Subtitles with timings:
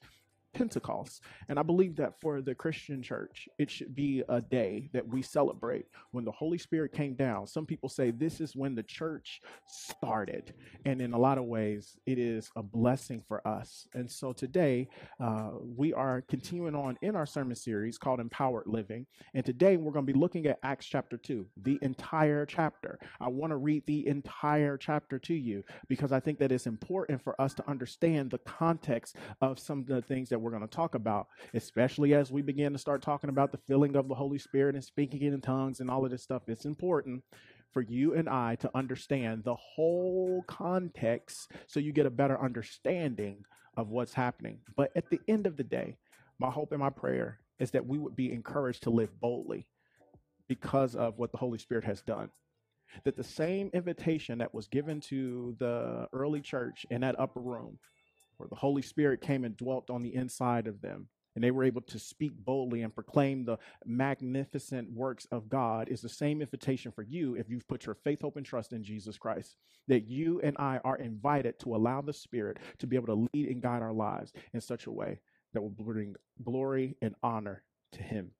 [0.53, 1.21] Pentecost.
[1.49, 5.21] And I believe that for the Christian church, it should be a day that we
[5.21, 7.47] celebrate when the Holy Spirit came down.
[7.47, 10.53] Some people say this is when the church started.
[10.85, 13.87] And in a lot of ways, it is a blessing for us.
[13.93, 14.87] And so today,
[15.19, 19.05] uh, we are continuing on in our sermon series called Empowered Living.
[19.33, 22.99] And today, we're going to be looking at Acts chapter 2, the entire chapter.
[23.19, 27.23] I want to read the entire chapter to you because I think that it's important
[27.23, 30.67] for us to understand the context of some of the things that we're going to
[30.67, 34.37] talk about, especially as we begin to start talking about the filling of the Holy
[34.37, 36.43] Spirit and speaking in tongues and all of this stuff.
[36.47, 37.23] It's important
[37.71, 43.45] for you and I to understand the whole context so you get a better understanding
[43.75, 44.59] of what's happening.
[44.75, 45.97] But at the end of the day,
[46.39, 49.65] my hope and my prayer is that we would be encouraged to live boldly
[50.47, 52.29] because of what the Holy Spirit has done.
[53.05, 57.79] That the same invitation that was given to the early church in that upper room
[58.37, 61.63] where the Holy Spirit came and dwelt on the inside of them, and they were
[61.63, 66.91] able to speak boldly and proclaim the magnificent works of God, is the same invitation
[66.91, 69.55] for you if you've put your faith, hope, and trust in Jesus Christ.
[69.87, 73.49] That you and I are invited to allow the Spirit to be able to lead
[73.49, 75.19] and guide our lives in such a way
[75.53, 77.63] that will bring glory and honor
[77.93, 78.31] to Him.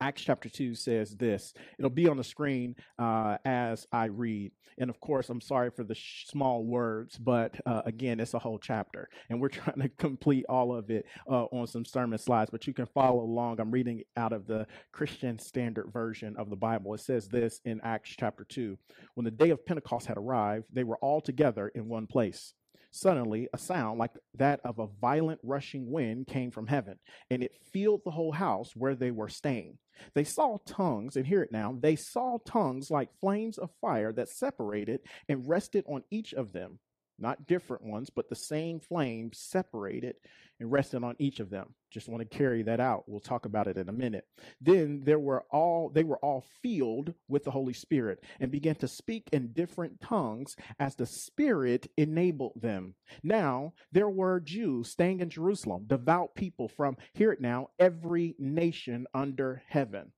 [0.00, 1.54] Acts chapter 2 says this.
[1.78, 4.52] It'll be on the screen uh, as I read.
[4.78, 8.38] And of course, I'm sorry for the sh- small words, but uh, again, it's a
[8.38, 9.08] whole chapter.
[9.28, 12.72] And we're trying to complete all of it uh, on some sermon slides, but you
[12.72, 13.60] can follow along.
[13.60, 16.94] I'm reading out of the Christian Standard Version of the Bible.
[16.94, 18.78] It says this in Acts chapter 2
[19.14, 22.54] When the day of Pentecost had arrived, they were all together in one place.
[23.00, 26.98] Suddenly, a sound like that of a violent rushing wind came from heaven,
[27.30, 29.78] and it filled the whole house where they were staying.
[30.14, 34.28] They saw tongues, and hear it now, they saw tongues like flames of fire that
[34.28, 36.80] separated and rested on each of them
[37.18, 40.16] not different ones, but the same flame separated
[40.60, 41.74] and rested on each of them.
[41.90, 43.04] Just want to carry that out.
[43.06, 44.26] We'll talk about it in a minute.
[44.60, 48.88] Then there were all they were all filled with the Holy Spirit and began to
[48.88, 52.94] speak in different tongues as the Spirit enabled them.
[53.22, 59.06] Now there were Jews staying in Jerusalem, devout people from hear it now, every nation
[59.14, 60.12] under heaven.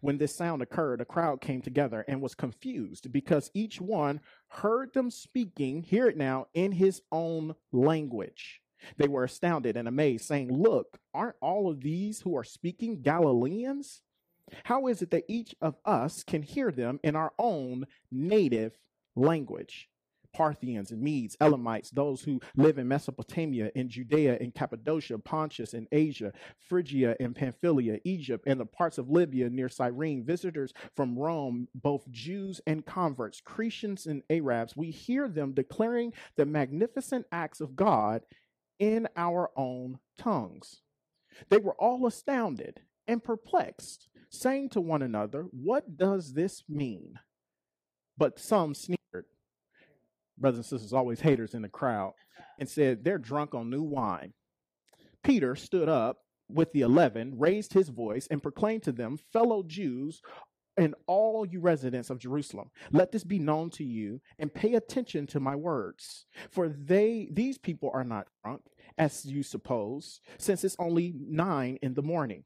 [0.00, 4.92] When this sound occurred, a crowd came together and was confused because each one heard
[4.92, 8.62] them speaking, hear it now, in his own language.
[8.96, 14.02] They were astounded and amazed, saying, Look, aren't all of these who are speaking Galileans?
[14.64, 18.78] How is it that each of us can hear them in our own native
[19.16, 19.88] language?
[20.36, 25.88] Parthians and Medes, Elamites, those who live in Mesopotamia, in Judea, in Cappadocia, Pontus, in
[25.90, 31.68] Asia, Phrygia, and Pamphylia, Egypt, and the parts of Libya near Cyrene, visitors from Rome,
[31.74, 37.74] both Jews and converts, Cretians and Arabs, we hear them declaring the magnificent acts of
[37.74, 38.20] God
[38.78, 40.82] in our own tongues.
[41.48, 47.14] They were all astounded and perplexed, saying to one another, What does this mean?
[48.18, 48.95] But some sneered
[50.38, 52.14] brothers and sisters, always haters in the crowd,
[52.58, 54.32] and said, They're drunk on new wine.
[55.22, 60.20] Peter stood up with the eleven, raised his voice, and proclaimed to them, Fellow Jews,
[60.76, 65.26] and all you residents of Jerusalem, let this be known to you, and pay attention
[65.28, 66.26] to my words.
[66.50, 68.62] For they these people are not drunk,
[68.98, 72.44] as you suppose, since it's only nine in the morning.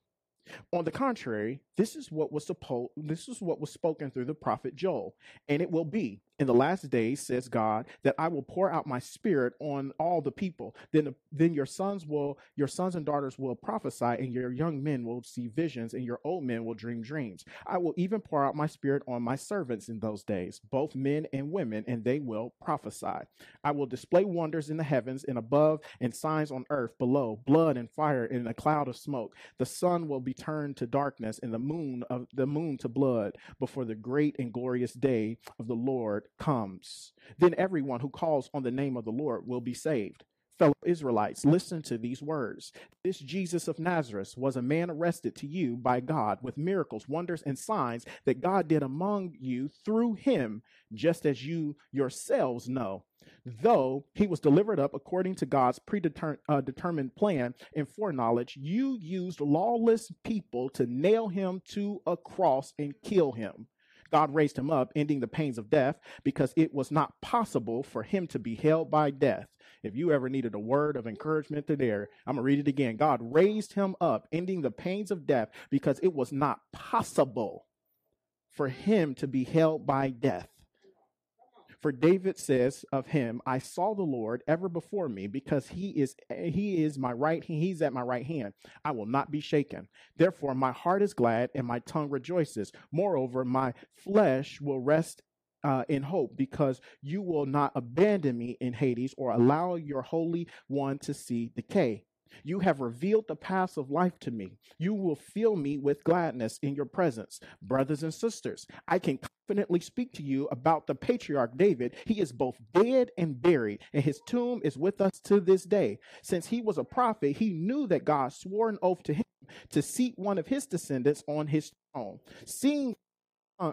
[0.72, 4.34] On the contrary, this is what was supposed this is what was spoken through the
[4.34, 5.14] prophet Joel,
[5.48, 8.86] and it will be in the last days, says God, that I will pour out
[8.86, 10.74] my spirit on all the people.
[10.90, 15.04] Then, then your sons will, your sons and daughters will prophesy, and your young men
[15.04, 17.44] will see visions, and your old men will dream dreams.
[17.66, 21.26] I will even pour out my spirit on my servants in those days, both men
[21.34, 23.26] and women, and they will prophesy.
[23.62, 27.76] I will display wonders in the heavens and above, and signs on earth below, blood
[27.76, 29.36] and fire in a cloud of smoke.
[29.58, 33.36] The sun will be turned to darkness, and the moon of the moon to blood
[33.58, 37.12] before the great and glorious day of the Lord comes.
[37.38, 40.24] Then everyone who calls on the name of the Lord will be saved.
[40.58, 42.72] Fellow Israelites, listen to these words.
[43.02, 47.42] This Jesus of Nazareth was a man arrested to you by God with miracles, wonders,
[47.46, 50.62] and signs that God did among you through him,
[50.92, 53.04] just as you yourselves know.
[53.44, 59.40] Though he was delivered up according to God's predetermined uh, plan and foreknowledge, you used
[59.40, 63.66] lawless people to nail him to a cross and kill him.
[64.10, 68.02] God raised him up, ending the pains of death, because it was not possible for
[68.02, 69.46] him to be held by death.
[69.82, 72.68] If you ever needed a word of encouragement to there, I'm going to read it
[72.68, 72.96] again.
[72.96, 77.66] God raised him up, ending the pains of death, because it was not possible
[78.50, 80.48] for him to be held by death.
[81.80, 86.14] For David says of him, I saw the Lord ever before me because he is
[86.28, 88.52] he is my right he's at my right hand.
[88.84, 89.88] I will not be shaken.
[90.16, 92.70] Therefore my heart is glad and my tongue rejoices.
[92.92, 95.22] Moreover, my flesh will rest
[95.64, 100.48] uh, in hope because you will not abandon me in Hades or allow your Holy
[100.68, 102.04] One to see decay.
[102.44, 104.58] You have revealed the paths of life to me.
[104.78, 107.40] You will fill me with gladness in your presence.
[107.62, 111.94] Brothers and sisters, I can confidently speak to you about the patriarch David.
[112.06, 115.98] He is both dead and buried, and his tomb is with us to this day.
[116.22, 119.24] Since he was a prophet, he knew that God swore an oath to him
[119.70, 122.20] to seat one of his descendants on his throne.
[122.46, 122.94] Seeing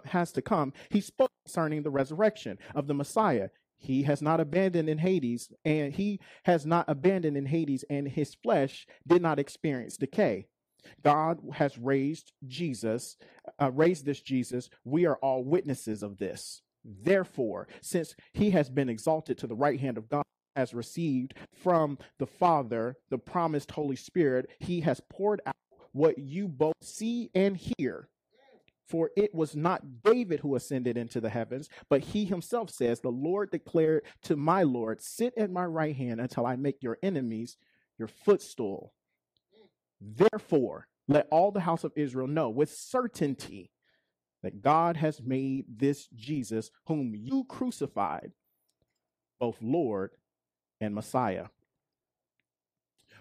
[0.04, 3.48] has to come, he spoke concerning the resurrection of the Messiah.
[3.78, 8.34] He has not abandoned in Hades, and he has not abandoned in Hades, and his
[8.34, 10.46] flesh did not experience decay.
[11.02, 13.16] God has raised Jesus,
[13.60, 14.68] uh, raised this Jesus.
[14.84, 16.62] We are all witnesses of this.
[16.84, 20.24] Therefore, since he has been exalted to the right hand of God,
[20.56, 25.54] has received from the Father the promised Holy Spirit, he has poured out
[25.92, 28.08] what you both see and hear.
[28.88, 33.10] For it was not David who ascended into the heavens, but he himself says, The
[33.10, 37.58] Lord declared to my Lord, Sit at my right hand until I make your enemies
[37.98, 38.94] your footstool.
[40.00, 43.72] Therefore, let all the house of Israel know with certainty
[44.42, 48.32] that God has made this Jesus, whom you crucified,
[49.40, 50.12] both Lord
[50.80, 51.46] and Messiah.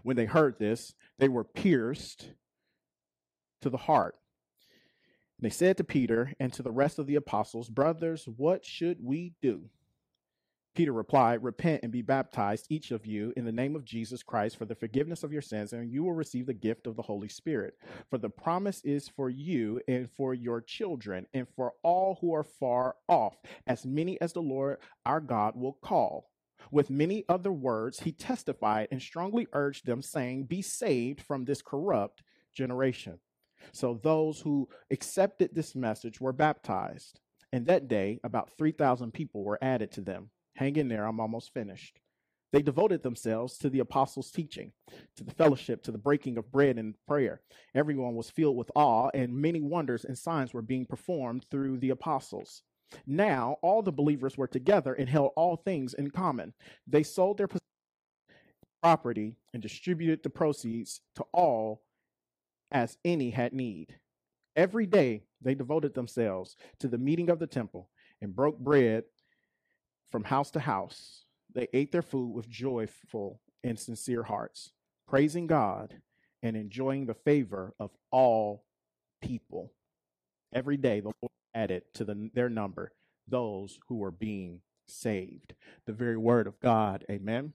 [0.04, 2.30] When they heard this, they were pierced
[3.62, 4.16] to the heart
[5.40, 9.34] they said to Peter and to the rest of the apostles, Brothers, what should we
[9.42, 9.70] do?
[10.78, 14.58] Peter replied, Repent and be baptized, each of you, in the name of Jesus Christ
[14.58, 17.28] for the forgiveness of your sins, and you will receive the gift of the Holy
[17.28, 17.74] Spirit.
[18.12, 22.44] For the promise is for you and for your children and for all who are
[22.44, 26.30] far off, as many as the Lord our God will call.
[26.70, 31.64] With many other words, he testified and strongly urged them, saying, Be saved from this
[31.64, 32.22] corrupt
[32.54, 33.20] generation.
[33.72, 37.20] So those who accepted this message were baptized.
[37.54, 40.30] And that day, about 3,000 people were added to them.
[40.56, 42.00] Hang in there, I'm almost finished.
[42.54, 44.72] They devoted themselves to the apostles' teaching,
[45.18, 47.42] to the fellowship, to the breaking of bread and prayer.
[47.76, 51.90] Everyone was filled with awe, and many wonders and signs were being performed through the
[51.90, 52.64] apostles.
[53.06, 56.54] Now, all the believers were together and held all things in common.
[56.88, 57.50] They sold their
[58.82, 61.84] property and distributed the proceeds to all
[62.72, 63.98] as any had need.
[64.56, 67.90] Every day they devoted themselves to the meeting of the temple
[68.22, 69.04] and broke bread
[70.12, 71.26] from house to house.
[71.54, 74.72] They ate their food with joyful and sincere hearts,
[75.08, 76.02] praising God
[76.44, 78.64] and enjoying the favor of all
[79.22, 79.74] people.
[80.54, 82.92] Every day the Lord added to the, their number
[83.28, 85.54] those who were being saved.
[85.86, 87.06] The very word of God.
[87.10, 87.54] Amen.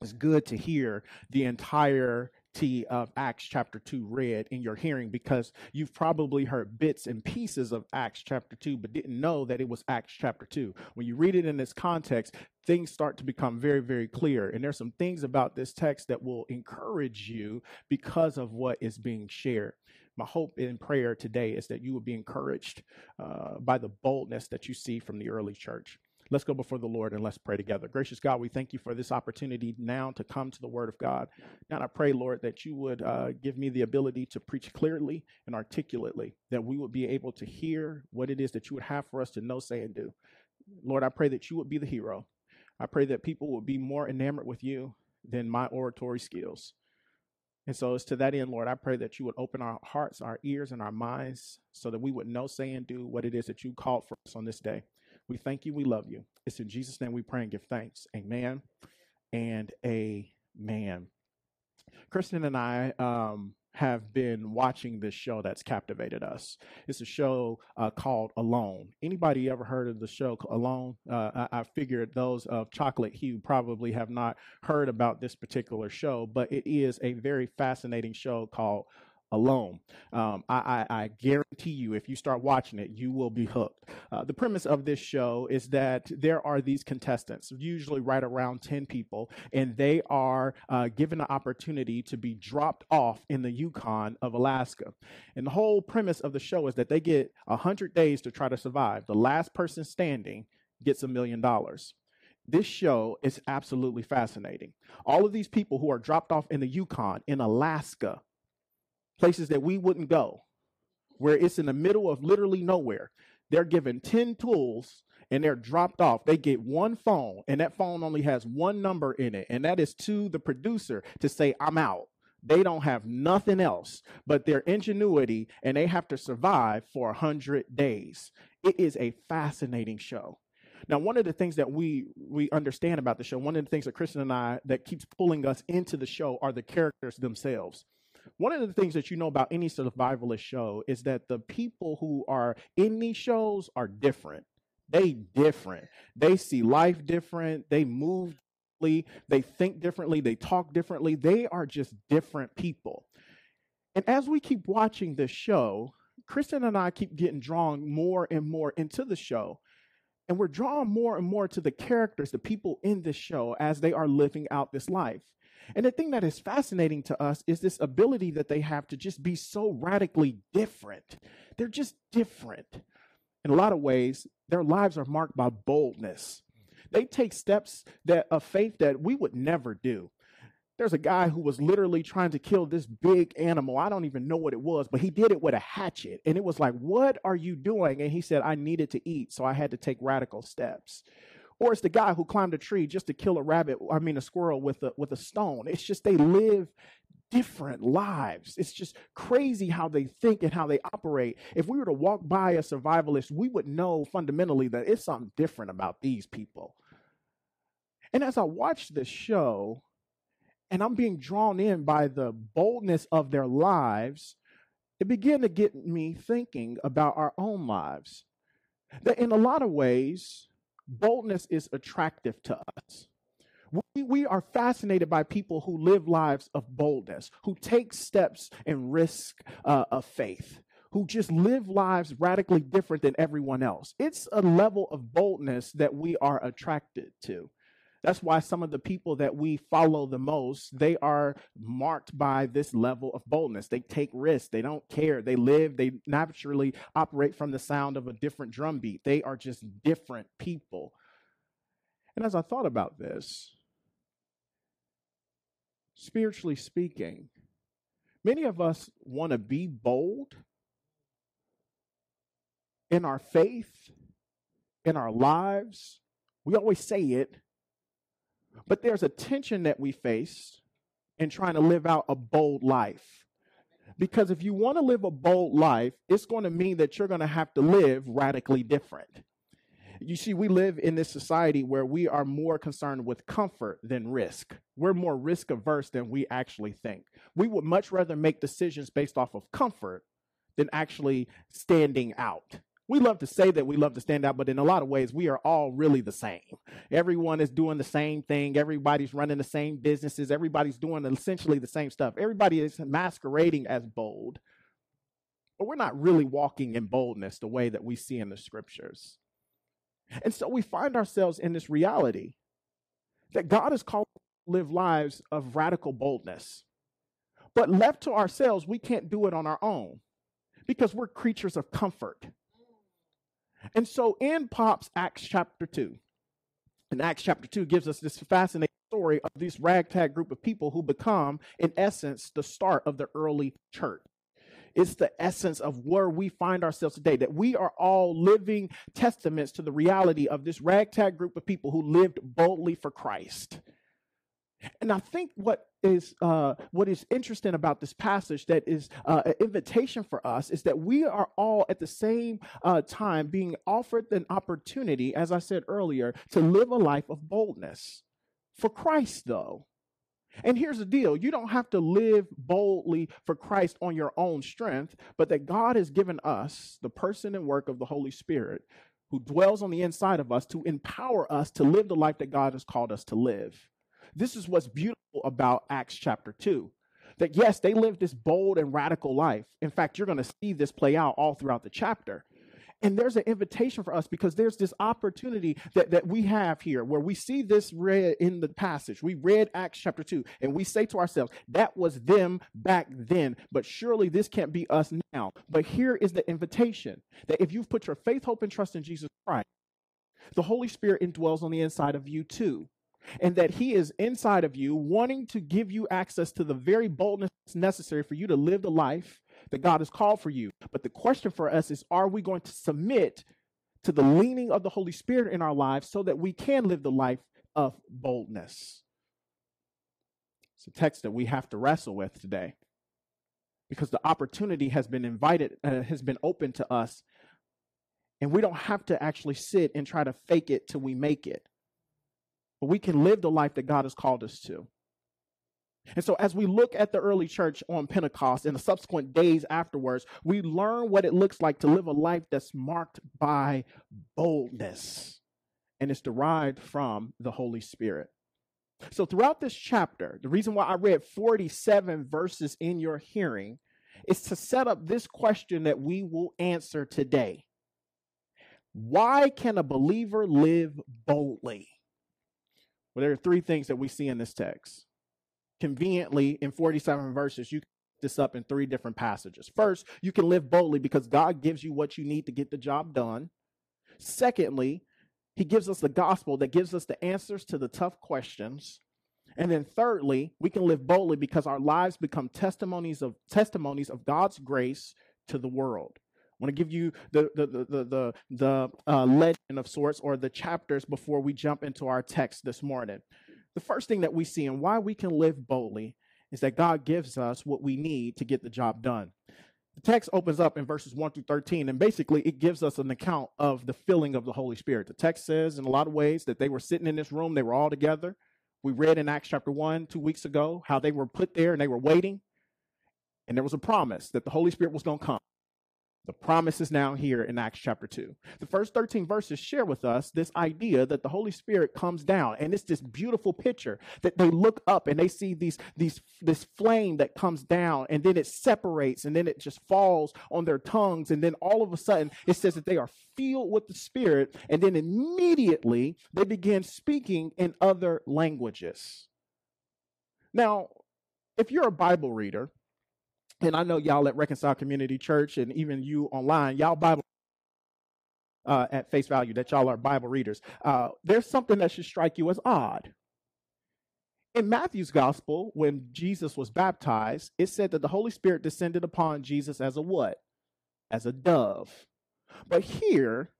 [0.00, 5.08] It's good to hear the entire T of Acts chapter 2 read in your hearing
[5.10, 9.60] because you've probably heard bits and pieces of Acts chapter 2, but didn't know that
[9.60, 10.74] it was Acts chapter 2.
[10.94, 12.34] When you read it in this context,
[12.66, 14.50] things start to become very, very clear.
[14.50, 18.98] And there's some things about this text that will encourage you because of what is
[18.98, 19.74] being shared.
[20.16, 22.82] My hope in prayer today is that you will be encouraged
[23.18, 25.98] uh, by the boldness that you see from the early church.
[26.30, 27.88] Let's go before the Lord and let's pray together.
[27.88, 30.96] Gracious God, we thank you for this opportunity now to come to the Word of
[30.96, 31.28] God.
[31.68, 35.24] And I pray, Lord, that you would uh, give me the ability to preach clearly
[35.46, 38.84] and articulately, that we would be able to hear what it is that you would
[38.84, 40.12] have for us to know, say, and do.
[40.84, 42.24] Lord, I pray that you would be the hero.
[42.80, 44.94] I pray that people would be more enamored with you
[45.28, 46.72] than my oratory skills.
[47.66, 50.20] And so it's to that end, Lord, I pray that you would open our hearts,
[50.20, 53.34] our ears, and our minds so that we would know, say, and do what it
[53.34, 54.82] is that you called for us on this day.
[55.28, 55.74] We thank you.
[55.74, 56.24] We love you.
[56.46, 58.06] It's in Jesus' name we pray and give thanks.
[58.14, 58.62] Amen
[59.32, 61.06] and amen.
[62.10, 66.58] Kristen and I, um, have been watching this show that's captivated us.
[66.86, 68.88] It's a show uh, called Alone.
[69.02, 70.96] Anybody ever heard of the show Alone?
[71.10, 75.88] Uh, I, I figured those of chocolate hue probably have not heard about this particular
[75.88, 78.84] show, but it is a very fascinating show called
[79.32, 79.80] alone.
[80.12, 83.88] Um, I, I, I, guarantee you, if you start watching it, you will be hooked.
[84.12, 88.60] Uh, the premise of this show is that there are these contestants, usually right around
[88.60, 93.50] 10 people, and they are uh, given the opportunity to be dropped off in the
[93.50, 94.92] Yukon of Alaska.
[95.34, 98.50] And the whole premise of the show is that they get 100 days to try
[98.50, 99.06] to survive.
[99.06, 100.44] The last person standing
[100.84, 101.94] gets a million dollars.
[102.46, 104.72] This show is absolutely fascinating.
[105.06, 108.20] All of these people who are dropped off in the Yukon, in Alaska,
[109.22, 110.42] places that we wouldn't go,
[111.18, 113.12] where it's in the middle of literally nowhere.
[113.50, 116.24] They're given 10 tools and they're dropped off.
[116.24, 119.78] They get one phone, and that phone only has one number in it, and that
[119.78, 122.08] is to the producer to say, I'm out.
[122.42, 127.66] They don't have nothing else but their ingenuity, and they have to survive for 100
[127.72, 128.32] days.
[128.64, 130.40] It is a fascinating show.
[130.88, 133.70] Now, one of the things that we we understand about the show, one of the
[133.70, 137.14] things that Kristen and I that keeps pulling us into the show are the characters
[137.14, 137.84] themselves.
[138.36, 141.96] One of the things that you know about any survivalist show is that the people
[142.00, 144.44] who are in these shows are different.
[144.88, 145.86] They different.
[146.16, 147.70] They see life different.
[147.70, 148.34] They move
[148.82, 149.06] differently.
[149.28, 150.20] They think differently.
[150.20, 151.14] They talk differently.
[151.14, 153.06] They are just different people.
[153.94, 155.92] And as we keep watching this show,
[156.26, 159.60] Kristen and I keep getting drawn more and more into the show.
[160.28, 163.80] And we're drawn more and more to the characters, the people in this show, as
[163.80, 165.22] they are living out this life.
[165.74, 168.96] And the thing that is fascinating to us is this ability that they have to
[168.96, 171.18] just be so radically different.
[171.56, 172.82] They're just different.
[173.44, 176.42] In a lot of ways, their lives are marked by boldness.
[176.90, 180.10] They take steps that of faith that we would never do.
[180.78, 183.78] There's a guy who was literally trying to kill this big animal.
[183.78, 186.20] I don't even know what it was, but he did it with a hatchet.
[186.24, 188.00] And it was like, What are you doing?
[188.00, 191.02] And he said, I needed to eat, so I had to take radical steps.
[191.62, 194.16] Or it's the guy who climbed a tree just to kill a rabbit, I mean
[194.16, 195.68] a squirrel with a with a stone.
[195.68, 196.66] It's just they live
[197.30, 198.58] different lives.
[198.58, 201.38] It's just crazy how they think and how they operate.
[201.54, 205.30] If we were to walk by a survivalist, we would know fundamentally that it's something
[205.36, 206.74] different about these people.
[208.12, 209.84] And as I watch this show,
[210.68, 214.34] and I'm being drawn in by the boldness of their lives,
[214.98, 218.24] it began to get me thinking about our own lives.
[219.04, 220.48] That in a lot of ways,
[220.88, 223.06] boldness is attractive to us.
[223.94, 228.92] We, we are fascinated by people who live lives of boldness, who take steps and
[228.92, 230.60] risk uh, of faith,
[230.92, 233.94] who just live lives radically different than everyone else.
[233.98, 237.50] It's a level of boldness that we are attracted to.
[238.02, 242.46] That's why some of the people that we follow the most, they are marked by
[242.46, 243.68] this level of boldness.
[243.68, 244.48] They take risks.
[244.48, 245.22] They don't care.
[245.22, 249.04] They live, they naturally operate from the sound of a different drum beat.
[249.04, 250.92] They are just different people.
[252.16, 253.54] And as I thought about this,
[255.94, 257.28] spiritually speaking,
[258.24, 260.34] many of us want to be bold
[262.90, 263.70] in our faith,
[264.84, 266.00] in our lives.
[266.44, 267.36] We always say it,
[268.66, 270.60] but there's a tension that we face
[271.18, 273.24] in trying to live out a bold life.
[273.98, 277.08] Because if you want to live a bold life, it's going to mean that you're
[277.08, 279.22] going to have to live radically different.
[280.00, 284.08] You see, we live in this society where we are more concerned with comfort than
[284.08, 284.56] risk.
[284.76, 287.04] We're more risk averse than we actually think.
[287.36, 290.04] We would much rather make decisions based off of comfort
[290.56, 292.58] than actually standing out
[292.88, 294.88] we love to say that we love to stand out, but in a lot of
[294.88, 296.40] ways, we are all really the same.
[296.90, 298.56] Everyone is doing the same thing.
[298.56, 300.30] Everybody's running the same businesses.
[300.30, 302.14] Everybody's doing essentially the same stuff.
[302.18, 304.40] Everybody is masquerading as bold,
[305.58, 309.18] but we're not really walking in boldness the way that we see in the scriptures.
[310.22, 312.34] And so we find ourselves in this reality
[313.32, 316.64] that God has called to live lives of radical boldness.
[317.54, 320.00] But left to ourselves, we can't do it on our own
[320.66, 322.26] because we're creatures of comfort.
[323.74, 325.96] And so in pops Acts chapter 2.
[326.90, 330.70] And Acts chapter 2 gives us this fascinating story of this ragtag group of people
[330.70, 334.02] who become, in essence, the start of the early church.
[334.74, 339.52] It's the essence of where we find ourselves today, that we are all living testaments
[339.52, 343.60] to the reality of this ragtag group of people who lived boldly for Christ.
[344.80, 349.22] And I think what is uh, what is interesting about this passage that is uh,
[349.26, 353.56] an invitation for us is that we are all at the same uh, time being
[353.66, 358.02] offered an opportunity, as I said earlier, to live a life of boldness
[358.58, 359.66] for Christ, though.
[360.44, 364.42] And here's the deal you don't have to live boldly for Christ on your own
[364.42, 368.62] strength, but that God has given us the person and work of the Holy Spirit
[369.10, 372.30] who dwells on the inside of us to empower us to live the life that
[372.30, 373.68] God has called us to live.
[374.14, 376.70] This is what's beautiful about Acts chapter 2.
[377.18, 379.44] That yes, they lived this bold and radical life.
[379.60, 382.24] In fact, you're going to see this play out all throughout the chapter.
[382.82, 386.82] And there's an invitation for us because there's this opportunity that, that we have here
[386.82, 389.02] where we see this read in the passage.
[389.02, 393.36] We read Acts chapter 2, and we say to ourselves, that was them back then,
[393.52, 395.32] but surely this can't be us now.
[395.48, 398.82] But here is the invitation that if you've put your faith, hope, and trust in
[398.82, 399.46] Jesus Christ,
[400.34, 402.68] the Holy Spirit indwells on the inside of you too.
[403.20, 406.88] And that he is inside of you, wanting to give you access to the very
[406.88, 410.50] boldness necessary for you to live the life that God has called for you.
[410.70, 413.24] But the question for us is are we going to submit
[413.84, 416.82] to the leaning of the Holy Spirit in our lives so that we can live
[416.82, 417.20] the life
[417.54, 418.82] of boldness?
[420.56, 422.54] It's a text that we have to wrestle with today
[423.68, 427.02] because the opportunity has been invited, uh, has been open to us.
[428.20, 431.26] And we don't have to actually sit and try to fake it till we make
[431.26, 431.44] it.
[432.62, 434.68] But we can live the life that God has called us to.
[435.96, 439.44] And so, as we look at the early church on Pentecost and the subsequent days
[439.50, 443.64] afterwards, we learn what it looks like to live a life that's marked by
[444.16, 445.18] boldness.
[445.80, 448.10] And it's derived from the Holy Spirit.
[448.92, 453.58] So, throughout this chapter, the reason why I read 47 verses in your hearing
[454.06, 457.44] is to set up this question that we will answer today
[458.72, 461.66] Why can a believer live boldly?
[462.94, 464.86] Well, there are three things that we see in this text
[465.60, 467.68] conveniently in 47 verses, you can
[468.02, 469.48] this up in three different passages.
[469.54, 472.58] First, you can live boldly because God gives you what you need to get the
[472.58, 473.30] job done.
[473.98, 474.82] Secondly,
[475.36, 478.80] he gives us the gospel that gives us the answers to the tough questions.
[479.36, 484.04] And then thirdly, we can live boldly because our lives become testimonies of testimonies of
[484.04, 484.94] God's grace
[485.28, 485.98] to the world.
[486.42, 490.16] I want to give you the the the the the, uh, legend of sorts or
[490.16, 492.98] the chapters before we jump into our text this morning
[493.54, 495.94] the first thing that we see and why we can live boldly
[496.30, 499.10] is that God gives us what we need to get the job done.
[499.74, 502.90] The text opens up in verses 1 through 13, and basically it gives us an
[502.90, 504.86] account of the filling of the Holy Spirit.
[504.86, 507.34] The text says, in a lot of ways, that they were sitting in this room,
[507.34, 508.16] they were all together.
[508.62, 511.60] We read in Acts chapter 1 two weeks ago how they were put there and
[511.60, 512.20] they were waiting,
[513.28, 515.18] and there was a promise that the Holy Spirit was going to come.
[516.04, 518.16] The promise is now here in Acts chapter 2.
[518.40, 522.36] The first 13 verses share with us this idea that the Holy Spirit comes down,
[522.40, 526.44] and it's this beautiful picture that they look up and they see these, these, this
[526.56, 530.58] flame that comes down, and then it separates, and then it just falls on their
[530.58, 533.74] tongues, and then all of a sudden it says that they are filled with the
[533.74, 539.06] Spirit, and then immediately they begin speaking in other languages.
[540.34, 540.68] Now,
[541.38, 542.50] if you're a Bible reader,
[543.42, 547.02] and I know y'all at Reconcile Community Church and even you online, y'all Bible
[548.44, 550.40] uh, at face value that y'all are Bible readers.
[550.64, 552.92] Uh, there's something that should strike you as odd.
[554.34, 559.22] In Matthew's gospel, when Jesus was baptized, it said that the Holy Spirit descended upon
[559.22, 560.20] Jesus as a what?
[560.90, 561.70] As a dove.
[562.46, 563.30] But here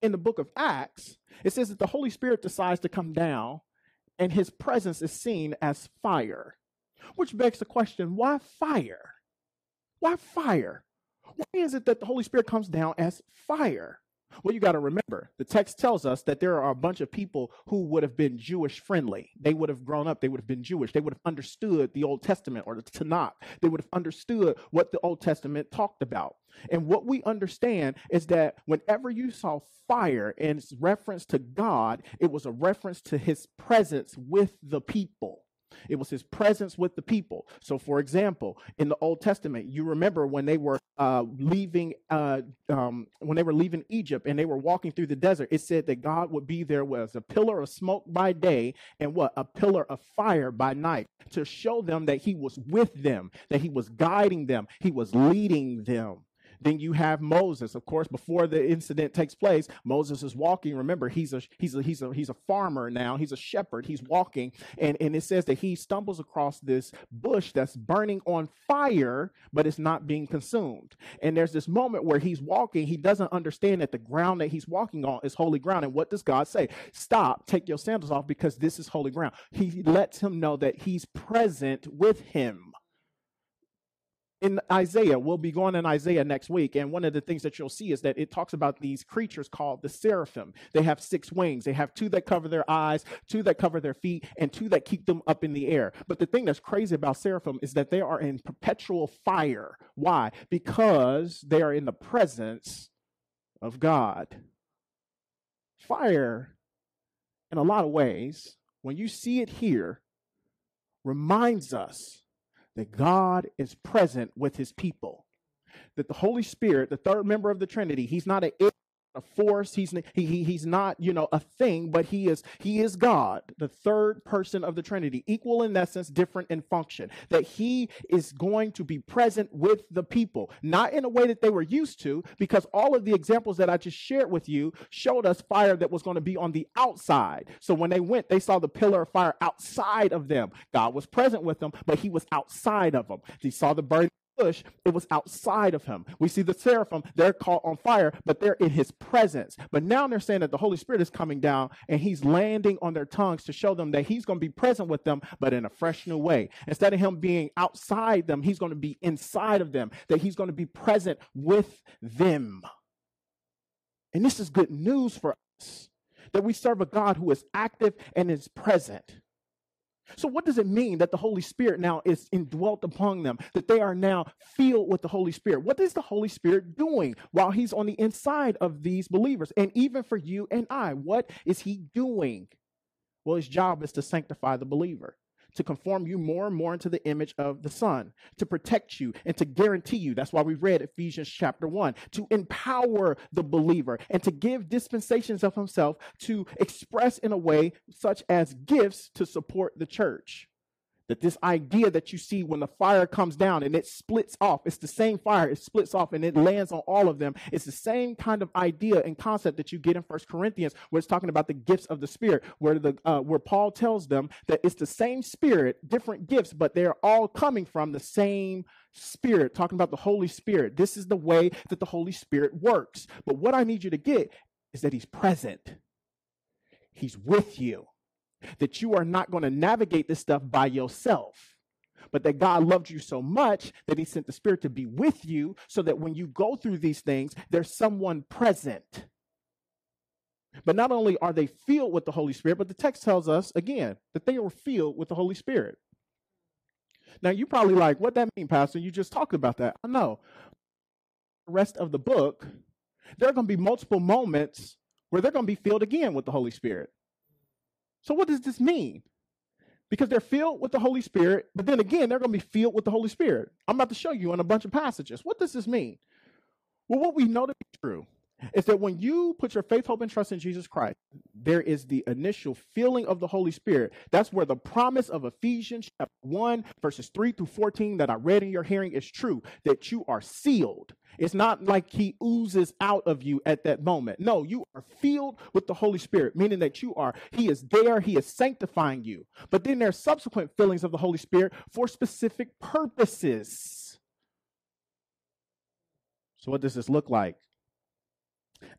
[0.00, 3.60] in the book of Acts, it says that the Holy Spirit decides to come down
[4.18, 6.56] and his presence is seen as fire,
[7.14, 9.17] which begs the question why fire?
[10.00, 10.84] Why fire?
[11.36, 14.00] Why is it that the Holy Spirit comes down as fire?
[14.42, 17.10] Well, you got to remember, the text tells us that there are a bunch of
[17.10, 19.30] people who would have been Jewish friendly.
[19.40, 20.92] They would have grown up, they would have been Jewish.
[20.92, 23.32] They would have understood the Old Testament or the Tanakh.
[23.60, 26.36] They would have understood what the Old Testament talked about.
[26.70, 32.30] And what we understand is that whenever you saw fire in reference to God, it
[32.30, 35.44] was a reference to his presence with the people.
[35.88, 37.46] It was his presence with the people.
[37.60, 42.42] So, for example, in the Old Testament, you remember when they were uh, leaving, uh,
[42.68, 45.86] um, when they were leaving Egypt and they were walking through the desert, it said
[45.86, 49.44] that God would be there as a pillar of smoke by day and what a
[49.44, 53.68] pillar of fire by night to show them that He was with them, that He
[53.68, 56.18] was guiding them, He was leading them.
[56.60, 57.74] Then you have Moses.
[57.74, 60.76] Of course, before the incident takes place, Moses is walking.
[60.76, 63.16] Remember, he's a he's a he's a he's a farmer now.
[63.16, 63.86] He's a shepherd.
[63.86, 68.48] He's walking, and, and it says that he stumbles across this bush that's burning on
[68.66, 70.96] fire, but it's not being consumed.
[71.22, 74.68] And there's this moment where he's walking, he doesn't understand that the ground that he's
[74.68, 75.84] walking on is holy ground.
[75.84, 76.68] And what does God say?
[76.92, 79.34] Stop, take your sandals off because this is holy ground.
[79.50, 82.67] He lets him know that he's present with him.
[84.40, 86.76] In Isaiah, we'll be going in Isaiah next week.
[86.76, 89.48] And one of the things that you'll see is that it talks about these creatures
[89.48, 90.54] called the seraphim.
[90.72, 91.64] They have six wings.
[91.64, 94.84] They have two that cover their eyes, two that cover their feet, and two that
[94.84, 95.92] keep them up in the air.
[96.06, 99.76] But the thing that's crazy about seraphim is that they are in perpetual fire.
[99.96, 100.30] Why?
[100.50, 102.90] Because they are in the presence
[103.60, 104.28] of God.
[105.78, 106.56] Fire,
[107.50, 110.00] in a lot of ways, when you see it here,
[111.04, 112.22] reminds us
[112.78, 115.26] that God is present with his people.
[115.96, 118.52] That the Holy Spirit, the third member of the Trinity, he's not a
[119.14, 119.74] a force.
[119.74, 123.42] He's he, he, he's not you know a thing but he is he is god
[123.58, 128.32] the third person of the trinity equal in essence different in function that he is
[128.32, 132.00] going to be present with the people not in a way that they were used
[132.00, 135.76] to because all of the examples that i just shared with you showed us fire
[135.76, 137.48] that was going to be on the outside.
[137.60, 140.50] So when they went they saw the pillar of fire outside of them.
[140.72, 143.20] God was present with them but he was outside of them.
[143.42, 146.06] They saw the burning it was outside of him.
[146.18, 149.56] We see the seraphim, they're caught on fire, but they're in his presence.
[149.70, 152.94] But now they're saying that the Holy Spirit is coming down and he's landing on
[152.94, 155.64] their tongues to show them that he's going to be present with them, but in
[155.64, 156.50] a fresh new way.
[156.66, 160.36] Instead of him being outside them, he's going to be inside of them, that he's
[160.36, 162.62] going to be present with them.
[164.14, 165.88] And this is good news for us
[166.32, 169.20] that we serve a God who is active and is present.
[170.16, 173.68] So, what does it mean that the Holy Spirit now is indwelt upon them, that
[173.68, 175.62] they are now filled with the Holy Spirit?
[175.62, 179.52] What is the Holy Spirit doing while He's on the inside of these believers?
[179.56, 182.48] And even for you and I, what is He doing?
[183.24, 185.16] Well, His job is to sanctify the believer
[185.54, 189.12] to conform you more and more into the image of the Son, to protect you
[189.24, 190.14] and to guarantee you.
[190.14, 195.42] That's why we read Ephesians chapter 1 to empower the believer and to give dispensations
[195.42, 200.48] of Himself to express in a way such as gifts to support the church.
[201.08, 204.60] That this idea that you see when the fire comes down and it splits off,
[204.66, 207.34] it's the same fire, it splits off and it lands on all of them.
[207.50, 210.98] It's the same kind of idea and concept that you get in First Corinthians, where
[210.98, 214.28] it's talking about the gifts of the Spirit, where the uh, where Paul tells them
[214.46, 219.54] that it's the same Spirit, different gifts, but they're all coming from the same Spirit,
[219.54, 220.76] talking about the Holy Spirit.
[220.76, 223.06] This is the way that the Holy Spirit works.
[223.26, 224.32] But what I need you to get
[224.72, 225.74] is that He's present.
[226.92, 227.86] He's with you
[228.58, 231.54] that you are not going to navigate this stuff by yourself
[232.10, 235.24] but that God loved you so much that he sent the Spirit to be with
[235.24, 239.06] you so that when you go through these things, there's someone present.
[240.64, 243.52] But not only are they filled with the Holy Spirit, but the text tells us
[243.54, 245.78] again that they were filled with the Holy Spirit.
[247.22, 248.78] Now, you probably like, what that mean, Pastor?
[248.78, 249.76] You just talked about that.
[249.82, 250.20] I know.
[251.46, 252.46] The rest of the book,
[253.18, 254.76] there are going to be multiple moments
[255.10, 256.90] where they're going to be filled again with the Holy Spirit.
[258.02, 259.02] So, what does this mean?
[259.90, 262.74] Because they're filled with the Holy Spirit, but then again, they're going to be filled
[262.74, 263.50] with the Holy Spirit.
[263.66, 265.22] I'm about to show you in a bunch of passages.
[265.24, 265.98] What does this mean?
[266.88, 268.06] Well, what we know to be true
[268.52, 270.96] is that when you put your faith, hope, and trust in Jesus Christ,
[271.34, 273.92] there is the initial feeling of the Holy Spirit.
[274.10, 278.42] That's where the promise of Ephesians chapter 1, verses 3 through 14 that I read
[278.42, 280.94] in your hearing is true, that you are sealed.
[281.18, 284.20] It's not like he oozes out of you at that moment.
[284.20, 288.00] No, you are filled with the Holy Spirit, meaning that you are, he is there,
[288.00, 289.26] he is sanctifying you.
[289.50, 293.98] But then there are subsequent fillings of the Holy Spirit for specific purposes.
[296.38, 297.36] So, what does this look like?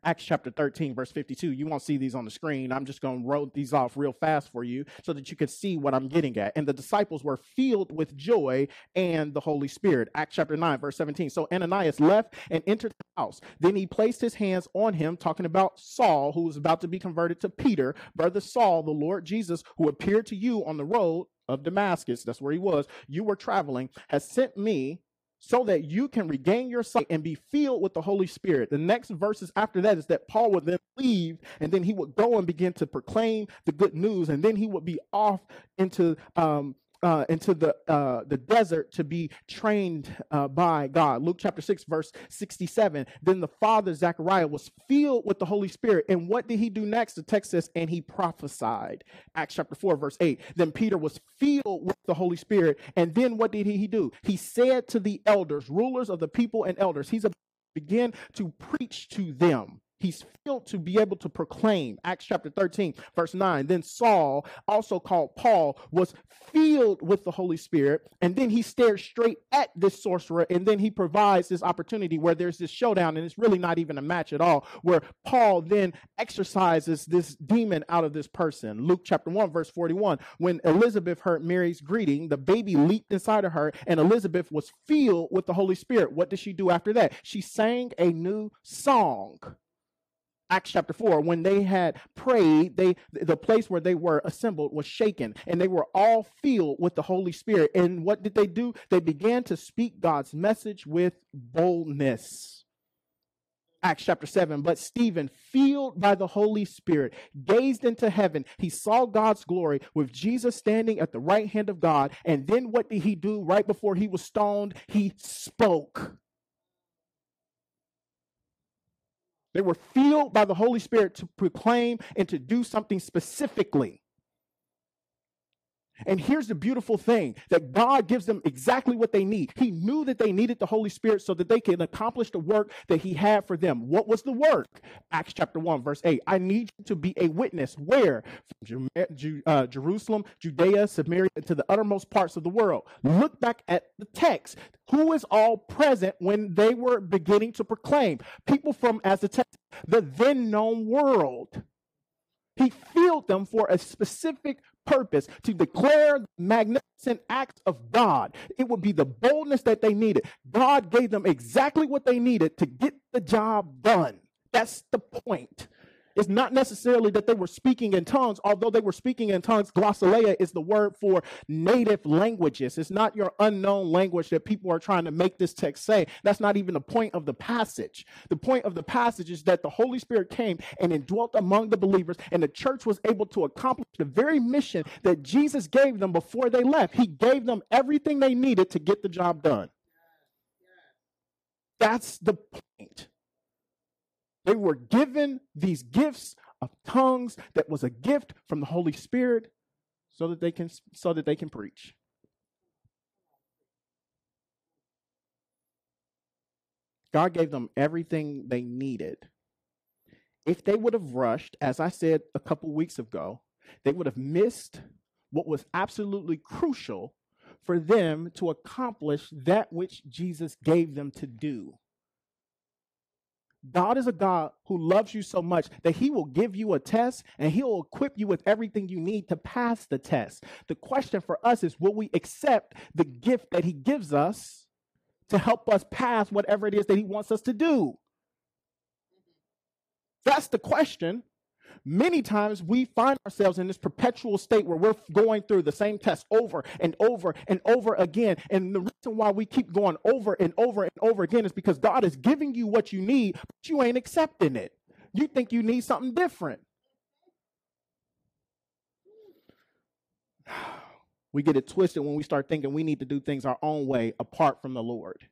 [0.03, 1.51] Acts chapter 13, verse 52.
[1.51, 2.71] You won't see these on the screen.
[2.71, 5.47] I'm just going to roll these off real fast for you so that you can
[5.47, 6.53] see what I'm getting at.
[6.55, 10.09] And the disciples were filled with joy and the Holy Spirit.
[10.15, 11.29] Acts chapter 9, verse 17.
[11.29, 13.41] So Ananias left and entered the house.
[13.59, 16.99] Then he placed his hands on him, talking about Saul, who was about to be
[16.99, 17.95] converted to Peter.
[18.15, 22.41] Brother Saul, the Lord Jesus, who appeared to you on the road of Damascus, that's
[22.41, 25.01] where he was, you were traveling, has sent me
[25.39, 28.69] so that you can regain your sight and be filled with the Holy Spirit.
[28.69, 32.15] The next verses after that is that Paul would then leave and then he would
[32.15, 35.41] go and begin to proclaim the good news and then he would be off
[35.77, 41.21] into um, uh, into the uh, the desert to be trained uh, by God.
[41.21, 43.05] Luke chapter six, verse sixty-seven.
[43.21, 46.85] Then the father Zechariah was filled with the Holy Spirit, and what did he do
[46.85, 47.13] next?
[47.13, 49.03] The text says, and he prophesied.
[49.35, 50.41] Acts chapter four, verse eight.
[50.55, 54.11] Then Peter was filled with the Holy Spirit, and then what did he do?
[54.23, 57.31] He said to the elders, rulers of the people, and elders, he's a
[57.75, 61.97] begin to preach to them he He's filled to be able to proclaim.
[62.05, 63.67] Acts chapter 13, verse 9.
[63.67, 66.13] Then Saul, also called Paul, was
[66.53, 68.01] filled with the Holy Spirit.
[68.21, 70.47] And then he stared straight at this sorcerer.
[70.49, 73.97] And then he provides this opportunity where there's this showdown, and it's really not even
[73.97, 78.85] a match at all, where Paul then exorcises this demon out of this person.
[78.85, 80.19] Luke chapter 1, verse 41.
[80.37, 85.27] When Elizabeth heard Mary's greeting, the baby leaped inside of her, and Elizabeth was filled
[85.31, 86.13] with the Holy Spirit.
[86.13, 87.13] What did she do after that?
[87.23, 89.37] She sang a new song.
[90.49, 94.85] Acts chapter 4, when they had prayed, they the place where they were assembled was
[94.85, 97.71] shaken, and they were all filled with the Holy Spirit.
[97.75, 98.73] And what did they do?
[98.89, 102.65] They began to speak God's message with boldness.
[103.81, 104.61] Acts chapter 7.
[104.61, 107.13] But Stephen, filled by the Holy Spirit,
[107.45, 108.45] gazed into heaven.
[108.57, 112.11] He saw God's glory with Jesus standing at the right hand of God.
[112.25, 114.73] And then what did he do right before he was stoned?
[114.87, 116.17] He spoke.
[119.53, 124.01] They were filled by the Holy Spirit to proclaim and to do something specifically.
[126.05, 129.51] And here's the beautiful thing that God gives them exactly what they need.
[129.55, 132.71] He knew that they needed the Holy Spirit so that they can accomplish the work
[132.87, 133.87] that He had for them.
[133.87, 134.67] What was the work?
[135.11, 136.21] Acts chapter 1, verse 8.
[136.27, 137.75] I need you to be a witness.
[137.77, 138.23] Where?
[138.65, 138.87] From
[139.45, 142.83] uh, Jerusalem, Judea, Samaria, to the uttermost parts of the world.
[143.03, 144.57] Look back at the text.
[144.91, 148.19] Who is all present when they were beginning to proclaim?
[148.47, 149.57] People from, as the text,
[149.87, 151.63] the then known world.
[152.55, 158.35] He filled them for a specific purpose to declare the magnificent acts of God.
[158.57, 160.25] It would be the boldness that they needed.
[160.51, 164.19] God gave them exactly what they needed to get the job done.
[164.51, 165.67] That's the point.
[166.15, 169.71] It's not necessarily that they were speaking in tongues, although they were speaking in tongues.
[169.71, 172.77] Glossolalia is the word for native languages.
[172.77, 176.07] It's not your unknown language that people are trying to make this text say.
[176.23, 178.05] That's not even the point of the passage.
[178.29, 181.77] The point of the passage is that the Holy Spirit came and indwelt among the
[181.77, 186.11] believers, and the church was able to accomplish the very mission that Jesus gave them
[186.11, 186.95] before they left.
[186.95, 189.69] He gave them everything they needed to get the job done.
[191.79, 193.08] That's the point.
[194.49, 199.51] They were given these gifts of tongues that was a gift from the Holy Spirit
[200.11, 201.93] so that they can so that they can preach.
[207.13, 209.17] God gave them everything they needed.
[210.47, 213.41] If they would have rushed, as I said a couple weeks ago,
[213.85, 214.81] they would have missed
[215.29, 217.13] what was absolutely crucial
[217.67, 221.77] for them to accomplish that which Jesus gave them to do.
[223.71, 226.79] God is a God who loves you so much that he will give you a
[226.79, 230.45] test and he'll equip you with everything you need to pass the test.
[230.67, 234.65] The question for us is will we accept the gift that he gives us
[235.29, 237.97] to help us pass whatever it is that he wants us to do?
[240.23, 241.23] That's the question
[241.85, 245.97] many times we find ourselves in this perpetual state where we're going through the same
[245.97, 248.37] test over and over and over again.
[248.49, 251.77] And the reason why we keep going over and over and over again is because
[251.77, 254.73] God is giving you what you need, but you ain't accepting it.
[255.13, 256.61] You think you need something different.
[261.31, 263.85] We get it twisted when we start thinking we need to do things our own
[263.85, 265.27] way apart from the Lord.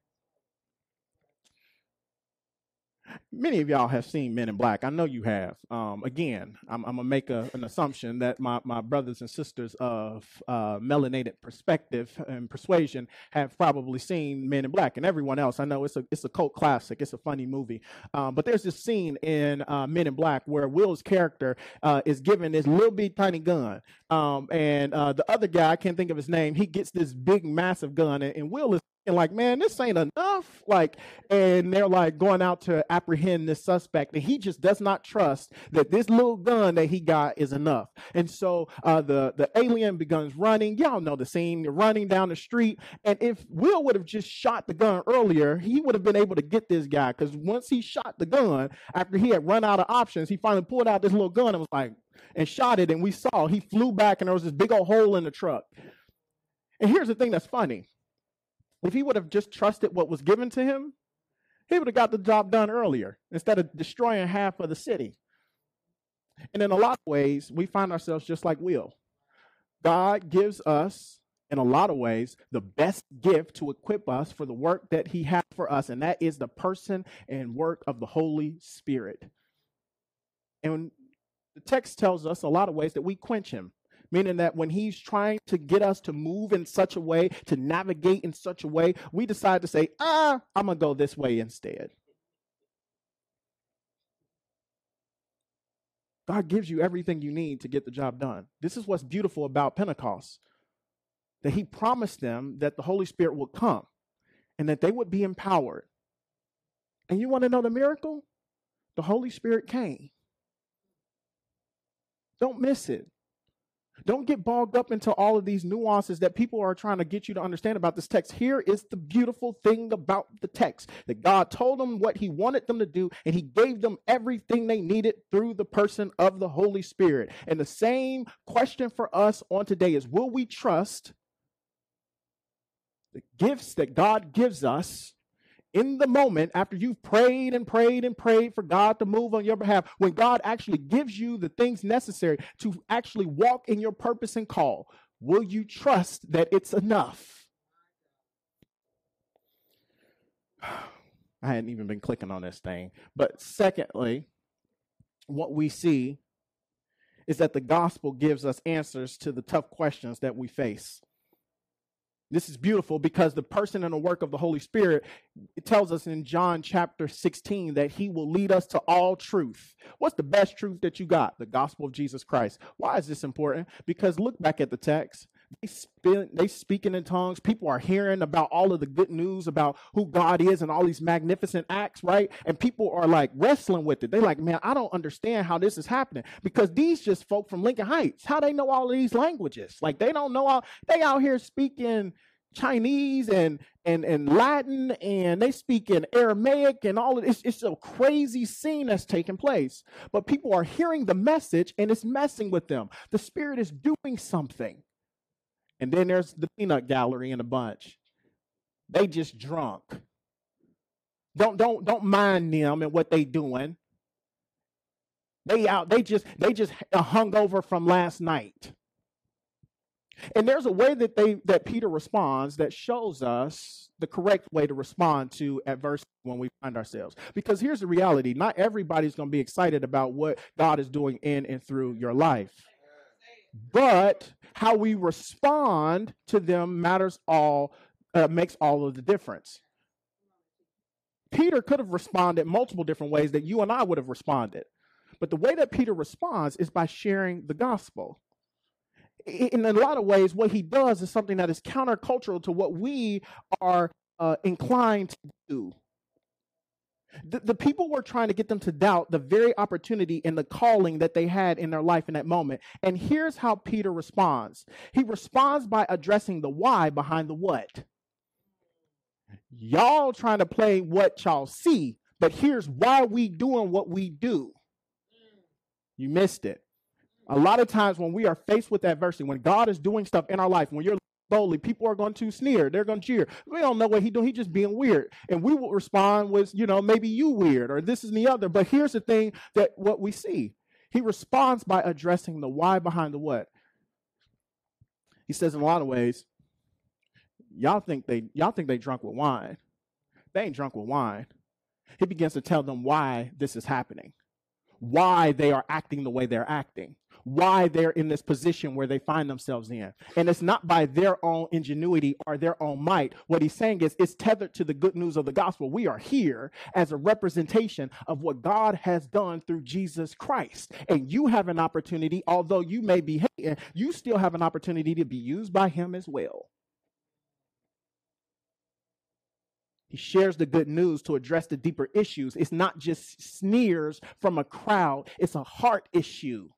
[3.31, 4.83] Many of y'all have seen Men in Black.
[4.83, 5.55] I know you have.
[5.69, 9.75] Um, again, I'm, I'm, gonna make a, an assumption that my, my brothers and sisters
[9.79, 15.59] of uh, melanated perspective and persuasion have probably seen Men in Black, and everyone else.
[15.59, 17.01] I know it's a it's a cult classic.
[17.01, 17.81] It's a funny movie.
[18.13, 22.21] Um, but there's this scene in uh, Men in Black where Will's character uh, is
[22.21, 26.11] given this little bit tiny gun, um, and uh, the other guy I can't think
[26.11, 26.55] of his name.
[26.55, 29.97] He gets this big massive gun, and, and Will is and like, man, this ain't
[29.97, 30.61] enough.
[30.67, 30.97] Like,
[31.29, 35.53] and they're like going out to apprehend this suspect, and he just does not trust
[35.71, 37.89] that this little gun that he got is enough.
[38.13, 40.77] And so uh, the the alien begins running.
[40.77, 42.79] Y'all know the scene, running down the street.
[43.05, 46.35] And if Will would have just shot the gun earlier, he would have been able
[46.35, 47.13] to get this guy.
[47.13, 50.63] Because once he shot the gun, after he had run out of options, he finally
[50.63, 51.93] pulled out this little gun and was like,
[52.35, 52.91] and shot it.
[52.91, 55.31] And we saw he flew back, and there was this big old hole in the
[55.31, 55.63] truck.
[56.79, 57.87] And here's the thing that's funny
[58.83, 60.93] if he would have just trusted what was given to him,
[61.67, 65.15] he would have got the job done earlier instead of destroying half of the city.
[66.53, 68.93] And in a lot of ways, we find ourselves just like Will.
[69.83, 74.45] God gives us, in a lot of ways, the best gift to equip us for
[74.45, 77.99] the work that He has for us, and that is the person and work of
[77.99, 79.23] the Holy Spirit.
[80.63, 80.91] And
[81.55, 83.71] the text tells us a lot of ways that we quench Him
[84.11, 87.55] meaning that when he's trying to get us to move in such a way, to
[87.55, 91.17] navigate in such a way, we decide to say, ah, I'm going to go this
[91.17, 91.91] way instead.
[96.27, 98.47] God gives you everything you need to get the job done.
[98.61, 100.39] This is what's beautiful about Pentecost
[101.43, 103.85] that He promised them that the Holy Spirit would come
[104.59, 105.85] and that they would be empowered.
[107.09, 108.25] And you want to know the miracle?
[108.97, 110.09] The Holy Spirit came.
[112.41, 113.07] Don't miss it.
[114.05, 117.27] Don't get bogged up into all of these nuances that people are trying to get
[117.27, 118.31] you to understand about this text.
[118.31, 122.67] Here is the beautiful thing about the text that God told them what He wanted
[122.67, 126.49] them to do, and He gave them everything they needed through the person of the
[126.49, 127.31] Holy Spirit.
[127.47, 131.13] And the same question for us on today is Will we trust
[133.13, 135.13] the gifts that God gives us?
[135.77, 139.45] In the moment, after you've prayed and prayed and prayed for God to move on
[139.45, 143.91] your behalf, when God actually gives you the things necessary to actually walk in your
[143.91, 144.87] purpose and call,
[145.19, 147.45] will you trust that it's enough?
[150.63, 152.89] I hadn't even been clicking on this thing.
[153.15, 154.25] But secondly,
[155.27, 156.17] what we see
[157.27, 161.01] is that the gospel gives us answers to the tough questions that we face.
[162.29, 165.05] This is beautiful because the person and the work of the Holy Spirit
[165.55, 169.75] it tells us in John chapter 16 that he will lead us to all truth.
[169.99, 171.39] What's the best truth that you got?
[171.39, 172.59] The gospel of Jesus Christ.
[172.77, 173.67] Why is this important?
[173.85, 175.27] Because look back at the text.
[175.61, 177.39] They speak, they speaking in tongues.
[177.39, 180.85] People are hearing about all of the good news about who God is and all
[180.85, 182.29] these magnificent acts, right?
[182.45, 184.11] And people are like wrestling with it.
[184.11, 187.63] They're like, man, I don't understand how this is happening because these just folk from
[187.63, 189.77] Lincoln Heights, how they know all of these languages?
[189.81, 190.65] Like they don't know all.
[190.87, 192.13] They out here speaking
[192.53, 197.41] Chinese and and and Latin and they speak in Aramaic and all of this.
[197.45, 199.83] It's a crazy scene that's taking place.
[200.11, 202.89] But people are hearing the message and it's messing with them.
[203.11, 204.83] The spirit is doing something.
[205.79, 207.97] And then there's the peanut gallery in a bunch.
[208.89, 209.83] They just drunk.
[211.35, 213.77] Don't don't don't mind them and what they doing.
[215.45, 215.89] They out.
[215.89, 218.73] They just they just hung over from last night.
[220.35, 224.65] And there's a way that they that Peter responds that shows us the correct way
[224.67, 227.15] to respond to adversity when we find ourselves.
[227.33, 231.17] Because here's the reality, not everybody's going to be excited about what God is doing
[231.21, 232.51] in and through your life.
[233.71, 237.73] But how we respond to them matters all
[238.13, 239.61] uh, makes all of the difference.
[241.31, 244.63] Peter could have responded multiple different ways that you and I would have responded.
[245.19, 248.19] But the way that Peter responds is by sharing the gospel
[249.27, 252.73] in a lot of ways, what he does is something that is countercultural to what
[252.73, 253.21] we
[253.59, 255.17] are uh, inclined to
[255.49, 255.71] do.
[257.23, 260.43] The, the, people were trying to get them to doubt the very opportunity and the
[260.43, 262.61] calling that they had in their life in that moment.
[262.83, 267.83] And here's how Peter responds he responds by addressing the why behind the what.
[269.57, 274.53] Y'all trying to play what y'all see, but here's why we doing what we do.
[275.95, 276.61] You missed it.
[277.29, 280.25] A lot of times when we are faced with adversity, when God is doing stuff
[280.29, 280.97] in our life, when you're
[281.29, 282.69] boldly, people are going to sneer.
[282.69, 283.27] They're going to cheer.
[283.45, 284.27] We don't know what he's doing.
[284.27, 285.11] He's just being weird.
[285.29, 288.49] And we will respond with, you know, maybe you weird or this is the other.
[288.49, 290.53] But here's the thing that what we see.
[290.89, 293.47] He responds by addressing the why behind the what.
[295.27, 296.25] He says in a lot of ways,
[297.53, 299.57] y'all think they y'all think they drunk with wine.
[300.33, 301.27] They ain't drunk with wine.
[301.99, 304.13] He begins to tell them why this is happening,
[304.79, 306.95] why they are acting the way they're acting
[307.27, 309.93] why they're in this position where they find themselves in.
[310.15, 313.13] And it's not by their own ingenuity or their own might.
[313.27, 315.69] What he's saying is it's tethered to the good news of the gospel.
[315.69, 320.71] We are here as a representation of what God has done through Jesus Christ.
[320.87, 324.95] And you have an opportunity, although you may be hating, you still have an opportunity
[324.95, 326.47] to be used by him as well.
[329.89, 332.35] He shares the good news to address the deeper issues.
[332.35, 336.49] It's not just sneers from a crowd, it's a heart issue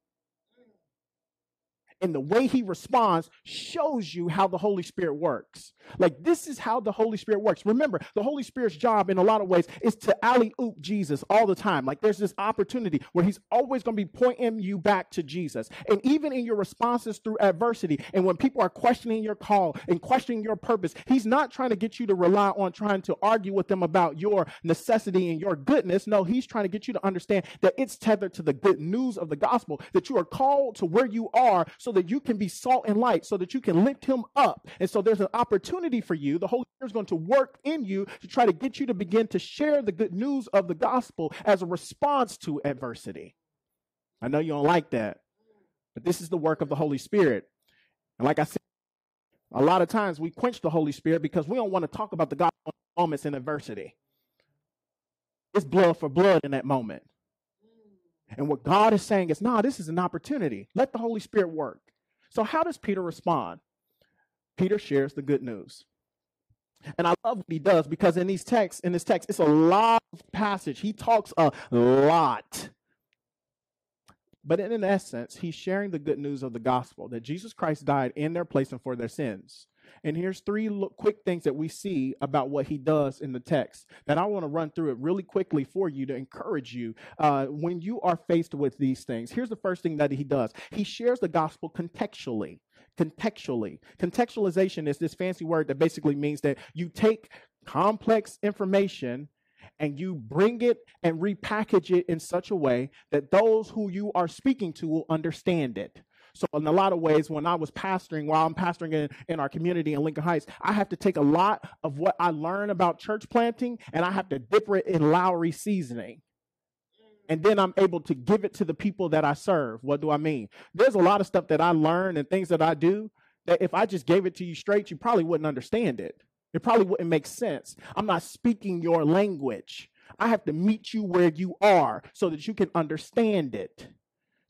[2.01, 5.73] and the way he responds shows you how the Holy Spirit works.
[5.97, 7.65] Like this is how the Holy Spirit works.
[7.65, 11.23] Remember, the Holy Spirit's job in a lot of ways is to alley oop Jesus
[11.29, 11.85] all the time.
[11.85, 15.69] Like there's this opportunity where he's always going to be pointing you back to Jesus.
[15.89, 20.01] And even in your responses through adversity, and when people are questioning your call and
[20.01, 23.53] questioning your purpose, he's not trying to get you to rely on trying to argue
[23.53, 26.07] with them about your necessity and your goodness.
[26.07, 29.17] No, he's trying to get you to understand that it's tethered to the good news
[29.17, 32.37] of the gospel, that you are called to where you are so that you can
[32.37, 34.67] be salt and light, so that you can lift him up.
[34.79, 36.39] And so there's an opportunity opportunity for you.
[36.39, 38.93] The Holy Spirit is going to work in you to try to get you to
[38.93, 43.35] begin to share the good news of the gospel as a response to adversity.
[44.21, 45.19] I know you don't like that,
[45.93, 47.45] but this is the work of the Holy Spirit.
[48.17, 48.57] And like I said,
[49.53, 52.13] a lot of times we quench the Holy Spirit because we don't want to talk
[52.13, 53.95] about the gospel moments in adversity.
[55.53, 57.03] It's blood for blood in that moment.
[58.37, 60.67] And what God is saying is, nah, this is an opportunity.
[60.75, 61.81] Let the Holy Spirit work.
[62.29, 63.59] So, how does Peter respond?
[64.57, 65.85] Peter shares the good news.
[66.97, 69.45] And I love what he does because in these texts, in this text, it's a
[69.45, 70.79] lot of passage.
[70.79, 72.69] He talks a lot.
[74.45, 78.13] But in essence, he's sharing the good news of the gospel that Jesus Christ died
[78.15, 79.67] in their place and for their sins.
[80.03, 83.39] And here's three look, quick things that we see about what he does in the
[83.39, 86.95] text that I want to run through it really quickly for you to encourage you
[87.17, 89.31] uh, when you are faced with these things.
[89.31, 92.59] Here's the first thing that he does he shares the gospel contextually.
[92.97, 93.79] Contextually.
[93.97, 97.31] Contextualization is this fancy word that basically means that you take
[97.65, 99.29] complex information
[99.79, 104.11] and you bring it and repackage it in such a way that those who you
[104.15, 106.01] are speaking to will understand it.
[106.39, 109.39] So, in a lot of ways, when I was pastoring, while I'm pastoring in, in
[109.41, 112.69] our community in Lincoln Heights, I have to take a lot of what I learn
[112.69, 116.21] about church planting and I have to dip it in Lowry seasoning.
[117.27, 119.83] And then I'm able to give it to the people that I serve.
[119.83, 120.47] What do I mean?
[120.73, 123.11] There's a lot of stuff that I learn and things that I do
[123.45, 126.21] that if I just gave it to you straight, you probably wouldn't understand it.
[126.53, 127.75] It probably wouldn't make sense.
[127.95, 129.89] I'm not speaking your language.
[130.17, 133.89] I have to meet you where you are so that you can understand it.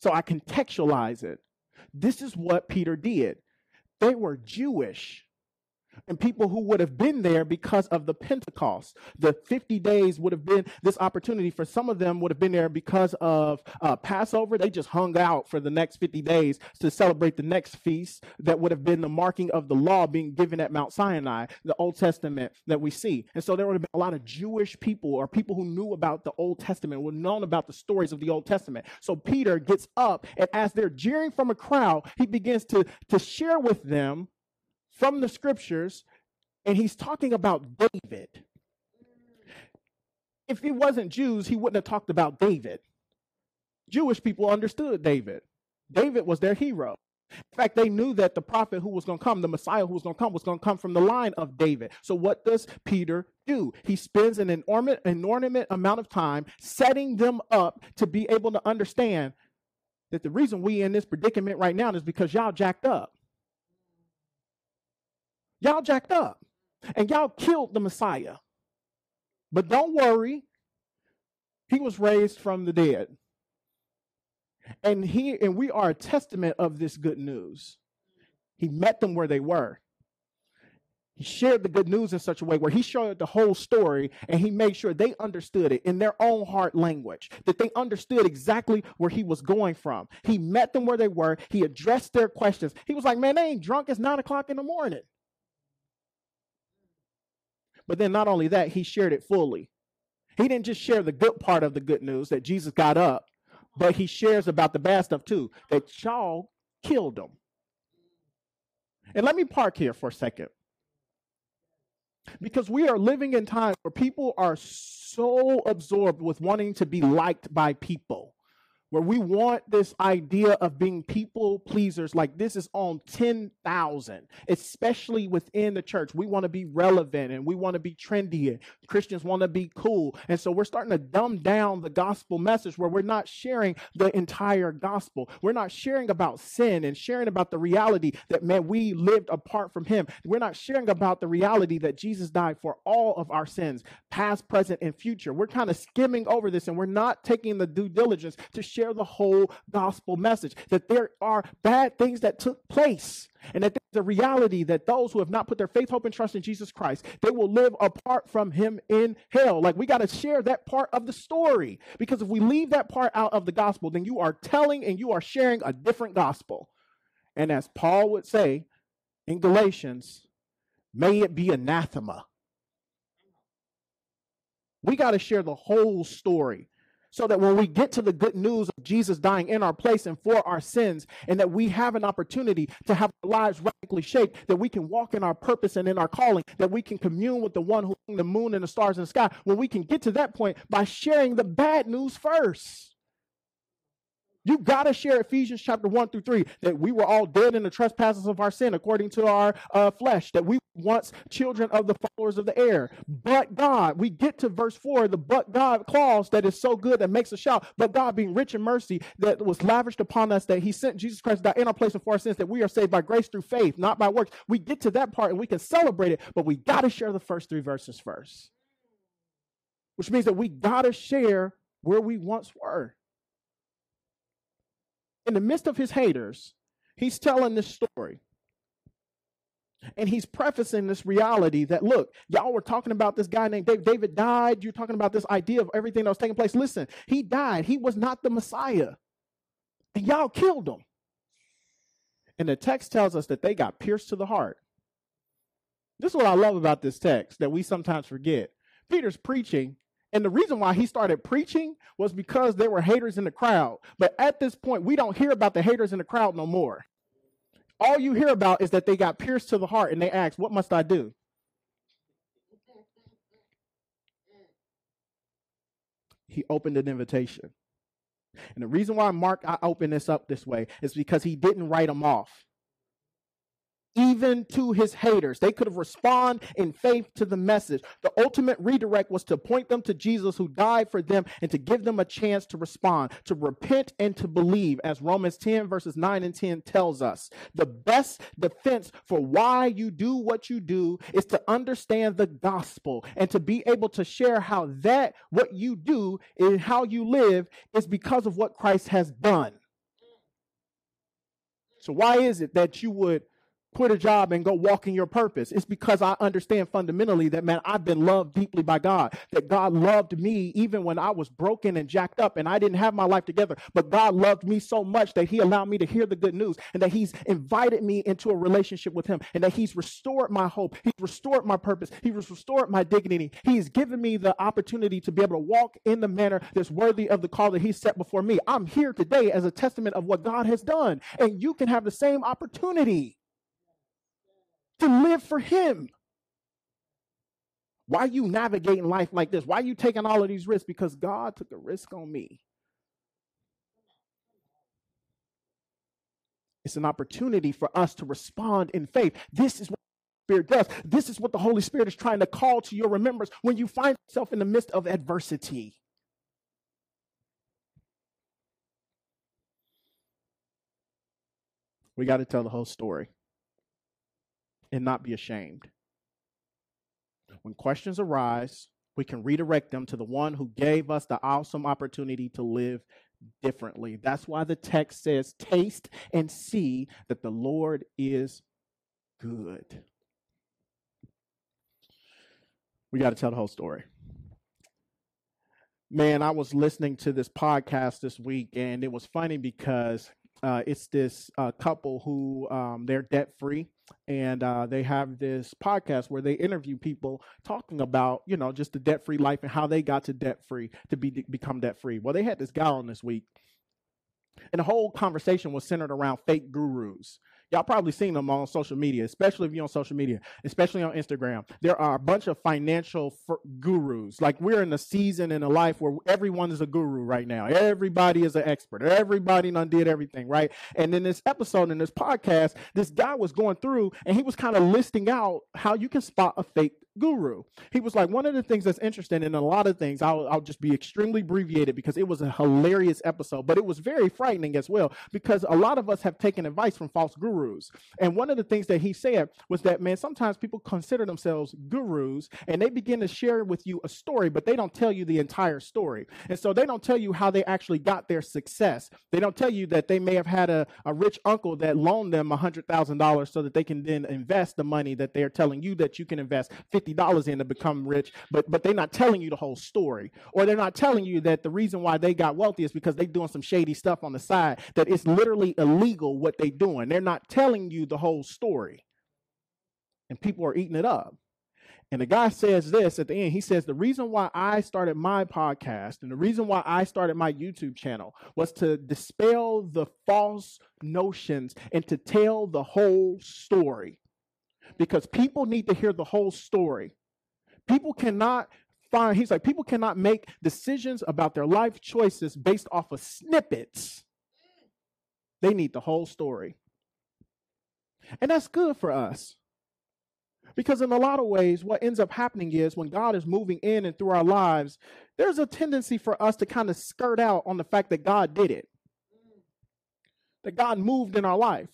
[0.02, 1.40] So I contextualize it.
[1.94, 3.38] This is what Peter did.
[4.00, 5.26] They were Jewish
[6.08, 8.97] and people who would have been there because of the Pentecost.
[9.18, 12.52] The 50 days would have been this opportunity for some of them would have been
[12.52, 14.58] there because of uh, Passover.
[14.58, 18.60] They just hung out for the next 50 days to celebrate the next feast that
[18.60, 21.97] would have been the marking of the law being given at Mount Sinai, the Old
[21.97, 23.26] Testament that we see.
[23.36, 25.93] And so there would have been a lot of Jewish people or people who knew
[25.93, 28.86] about the Old Testament, were known about the stories of the Old Testament.
[29.02, 33.20] So Peter gets up and as they're jeering from a crowd, he begins to, to
[33.20, 34.28] share with them
[35.00, 36.04] from the scriptures,
[36.66, 38.28] and he's talking about David.
[40.47, 42.80] If he wasn't Jews, he wouldn't have talked about David.
[43.89, 45.41] Jewish people understood David.
[45.91, 46.95] David was their hero.
[47.32, 49.93] In fact, they knew that the prophet who was going to come, the Messiah who
[49.93, 51.91] was going to come, was going to come from the line of David.
[52.02, 53.72] So, what does Peter do?
[53.84, 58.62] He spends an inordinate, inordinate amount of time setting them up to be able to
[58.68, 59.34] understand
[60.10, 63.14] that the reason we in this predicament right now is because y'all jacked up.
[65.62, 66.39] Y'all jacked up
[66.95, 68.36] and y'all killed the Messiah.
[69.51, 70.43] But don't worry,
[71.68, 73.07] he was raised from the dead.
[74.84, 77.78] And he and we are a testament of this good news.
[78.57, 79.80] He met them where they were.
[81.16, 84.10] He shared the good news in such a way where he showed the whole story
[84.30, 88.26] and he made sure they understood it in their own heart language, that they understood
[88.26, 90.07] exactly where he was going from.
[90.24, 91.38] He met them where they were.
[91.49, 92.74] He addressed their questions.
[92.86, 93.89] He was like, Man, they ain't drunk.
[93.89, 95.01] It's nine o'clock in the morning.
[97.90, 99.68] But then not only that, he shared it fully.
[100.38, 103.26] He didn't just share the good part of the good news that Jesus got up,
[103.76, 106.52] but he shares about the bad stuff too, that y'all
[106.84, 107.32] killed him.
[109.16, 110.50] And let me park here for a second.
[112.40, 117.02] Because we are living in times where people are so absorbed with wanting to be
[117.02, 118.36] liked by people
[118.90, 125.28] where we want this idea of being people pleasers like this is on 10,000, especially
[125.28, 126.12] within the church.
[126.14, 128.50] We want to be relevant and we want to be trendy.
[128.50, 130.18] And Christians want to be cool.
[130.28, 134.16] And so we're starting to dumb down the gospel message where we're not sharing the
[134.16, 135.30] entire gospel.
[135.42, 139.72] We're not sharing about sin and sharing about the reality that, man, we lived apart
[139.74, 140.08] from Him.
[140.26, 144.48] We're not sharing about the reality that Jesus died for all of our sins, past,
[144.48, 145.34] present, and future.
[145.34, 148.78] We're kind of skimming over this and we're not taking the due diligence to share
[148.80, 153.73] share the whole gospel message that there are bad things that took place and that
[153.73, 156.41] there's a reality that those who have not put their faith, hope, and trust in
[156.41, 159.61] Jesus Christ, they will live apart from him in hell.
[159.61, 162.89] Like we got to share that part of the story because if we leave that
[162.89, 166.15] part out of the gospel, then you are telling and you are sharing a different
[166.15, 166.69] gospel.
[167.36, 168.65] And as Paul would say
[169.27, 170.25] in Galatians,
[170.93, 172.25] may it be anathema.
[174.82, 176.69] We got to share the whole story
[177.12, 180.05] so that when we get to the good news of Jesus dying in our place
[180.05, 184.01] and for our sins, and that we have an opportunity to have our lives radically
[184.01, 186.97] shaped, that we can walk in our purpose and in our calling, that we can
[186.97, 189.57] commune with the one who hung the moon and the stars in the sky, when
[189.57, 192.95] we can get to that point by sharing the bad news first.
[194.46, 197.64] You got to share Ephesians chapter 1 through 3 that we were all dead in
[197.64, 201.88] the trespasses of our sin according to our uh, flesh, that we once children of
[201.88, 202.90] the followers of the air.
[203.08, 207.00] But God, we get to verse 4, the but God clause that is so good
[207.00, 207.66] that makes a shout.
[207.78, 211.22] But God, being rich in mercy, that was lavished upon us, that He sent Jesus
[211.22, 213.42] Christ die in our place for our sins, that we are saved by grace through
[213.42, 214.32] faith, not by works.
[214.48, 217.12] We get to that part and we can celebrate it, but we got to share
[217.12, 218.52] the first three verses first,
[219.98, 222.96] which means that we got to share where we once were.
[225.30, 226.53] In the midst of his haters,
[226.97, 228.19] he's telling this story.
[229.95, 233.86] And he's prefacing this reality that, look, y'all were talking about this guy named David.
[233.86, 234.63] David died.
[234.63, 236.53] You're talking about this idea of everything that was taking place.
[236.53, 237.63] Listen, he died.
[237.63, 238.95] He was not the Messiah.
[239.95, 240.84] And y'all killed him.
[242.38, 244.57] And the text tells us that they got pierced to the heart.
[245.99, 248.51] This is what I love about this text that we sometimes forget.
[248.89, 249.77] Peter's preaching,
[250.12, 253.78] and the reason why he started preaching was because there were haters in the crowd.
[253.99, 256.86] But at this point, we don't hear about the haters in the crowd no more.
[257.80, 260.39] All you hear about is that they got pierced to the heart and they asked,
[260.39, 261.14] What must I do?
[266.28, 267.51] He opened an invitation.
[268.55, 271.70] And the reason why Mark I open this up this way is because he didn't
[271.70, 272.45] write them off
[273.96, 275.40] even to his haters.
[275.40, 277.82] They could have responded in faith to the message.
[278.02, 281.58] The ultimate redirect was to point them to Jesus who died for them and to
[281.58, 285.96] give them a chance to respond, to repent and to believe, as Romans 10, verses
[285.98, 287.30] 9 and 10 tells us.
[287.56, 293.06] The best defense for why you do what you do is to understand the gospel
[293.16, 297.48] and to be able to share how that, what you do and how you live,
[297.74, 299.54] is because of what Christ has done.
[301.82, 303.24] So, why is it that you would
[303.74, 305.51] quit a job and go walk in your purpose.
[305.51, 309.74] It's because I understand fundamentally that, man, I've been loved deeply by God, that God
[309.74, 313.05] loved me even when I was broken and jacked up and I didn't have my
[313.05, 313.55] life together.
[313.74, 316.57] But God loved me so much that He allowed me to hear the good news
[316.74, 320.47] and that He's invited me into a relationship with Him and that He's restored my
[320.47, 320.76] hope.
[320.84, 321.91] He's restored my purpose.
[322.01, 323.32] He's restored my dignity.
[323.43, 327.09] He's given me the opportunity to be able to walk in the manner that's worthy
[327.09, 328.39] of the call that He set before me.
[328.47, 331.01] I'm here today as a testament of what God has done.
[331.20, 333.18] And you can have the same opportunity
[334.80, 335.89] to live for Him.
[337.88, 339.45] Why are you navigating life like this?
[339.45, 340.65] Why are you taking all of these risks?
[340.65, 342.39] Because God took a risk on me.
[346.63, 349.13] It's an opportunity for us to respond in faith.
[349.34, 350.67] This is what the Spirit does.
[350.86, 353.67] This is what the Holy Spirit is trying to call to your remembrance when you
[353.67, 355.75] find yourself in the midst of adversity.
[361.95, 363.09] We got to tell the whole story
[364.72, 365.67] and not be ashamed.
[367.43, 371.65] When questions arise, we can redirect them to the one who gave us the awesome
[371.65, 372.82] opportunity to live
[373.41, 373.97] differently.
[374.01, 378.41] That's why the text says, Taste and see that the Lord is
[379.22, 379.84] good.
[382.91, 383.84] We got to tell the whole story.
[385.91, 390.09] Man, I was listening to this podcast this week, and it was funny because
[390.44, 393.68] uh, it's this uh, couple who um, they're debt free
[394.08, 398.74] and uh, they have this podcast where they interview people talking about you know just
[398.74, 401.80] the debt free life and how they got to debt free to be become debt
[401.80, 403.24] free well they had this guy on this week
[404.52, 407.20] and the whole conversation was centered around fake gurus
[407.52, 410.93] Y'all probably seen them on social media, especially if you're on social media, especially on
[410.93, 411.47] Instagram.
[411.62, 413.16] There are a bunch of financial
[413.60, 414.22] gurus.
[414.22, 417.47] Like we're in a season in a life where everyone is a guru right now.
[417.47, 418.84] Everybody is an expert.
[418.84, 420.52] Everybody done did everything, right?
[420.76, 424.36] And in this episode, in this podcast, this guy was going through and he was
[424.36, 427.43] kind of listing out how you can spot a fake guru.
[427.72, 430.28] He was like, one of the things that's interesting in a lot of things, I'll,
[430.28, 434.10] I'll just be extremely abbreviated because it was a hilarious episode, but it was very
[434.10, 437.72] frightening as well because a lot of us have taken advice from false gurus.
[438.00, 441.56] And one of the things that he said was that, man, sometimes people consider themselves
[441.70, 445.06] gurus and they begin to share with you a story, but they don't tell you
[445.06, 446.08] the entire story.
[446.30, 448.89] And so they don't tell you how they actually got their success.
[449.12, 452.14] They don't tell you that they may have had a, a rich uncle that loaned
[452.14, 456.00] them $100,000 so that they can then invest the money that they're telling you that
[456.00, 456.89] you can invest $50
[457.28, 460.12] in to become rich, but but they're not telling you the whole story.
[460.34, 463.06] Or they're not telling you that the reason why they got wealthy is because they're
[463.06, 466.90] doing some shady stuff on the side, that it's literally illegal what they're doing.
[466.90, 468.86] They're not telling you the whole story.
[470.10, 471.16] And people are eating it up.
[471.92, 473.32] And the guy says this at the end.
[473.32, 477.16] He says, The reason why I started my podcast and the reason why I started
[477.16, 483.98] my YouTube channel was to dispel the false notions and to tell the whole story
[484.78, 486.91] because people need to hear the whole story.
[487.67, 488.49] People cannot
[488.91, 494.03] find, he's like, people cannot make decisions about their life choices based off of snippets.
[495.41, 496.55] They need the whole story.
[498.22, 499.36] And that's good for us.
[500.55, 503.59] Because in a lot of ways, what ends up happening is when God is moving
[503.59, 504.78] in and through our lives,
[505.17, 508.34] there's a tendency for us to kind of skirt out on the fact that God
[508.34, 508.67] did it,
[510.43, 511.70] that God moved in our life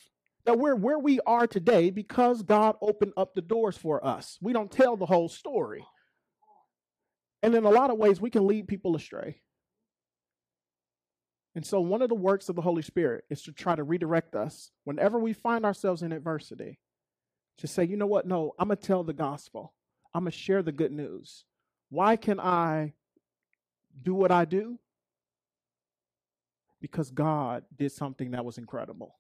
[0.45, 4.37] that we're where we are today because God opened up the doors for us.
[4.41, 5.85] We don't tell the whole story.
[7.41, 9.41] And in a lot of ways, we can lead people astray.
[11.55, 14.35] And so, one of the works of the Holy Spirit is to try to redirect
[14.35, 16.79] us whenever we find ourselves in adversity
[17.59, 18.27] to say, you know what?
[18.27, 19.73] No, I'm going to tell the gospel,
[20.13, 21.45] I'm going to share the good news.
[21.89, 22.93] Why can I
[24.01, 24.79] do what I do?
[26.81, 29.15] Because God did something that was incredible.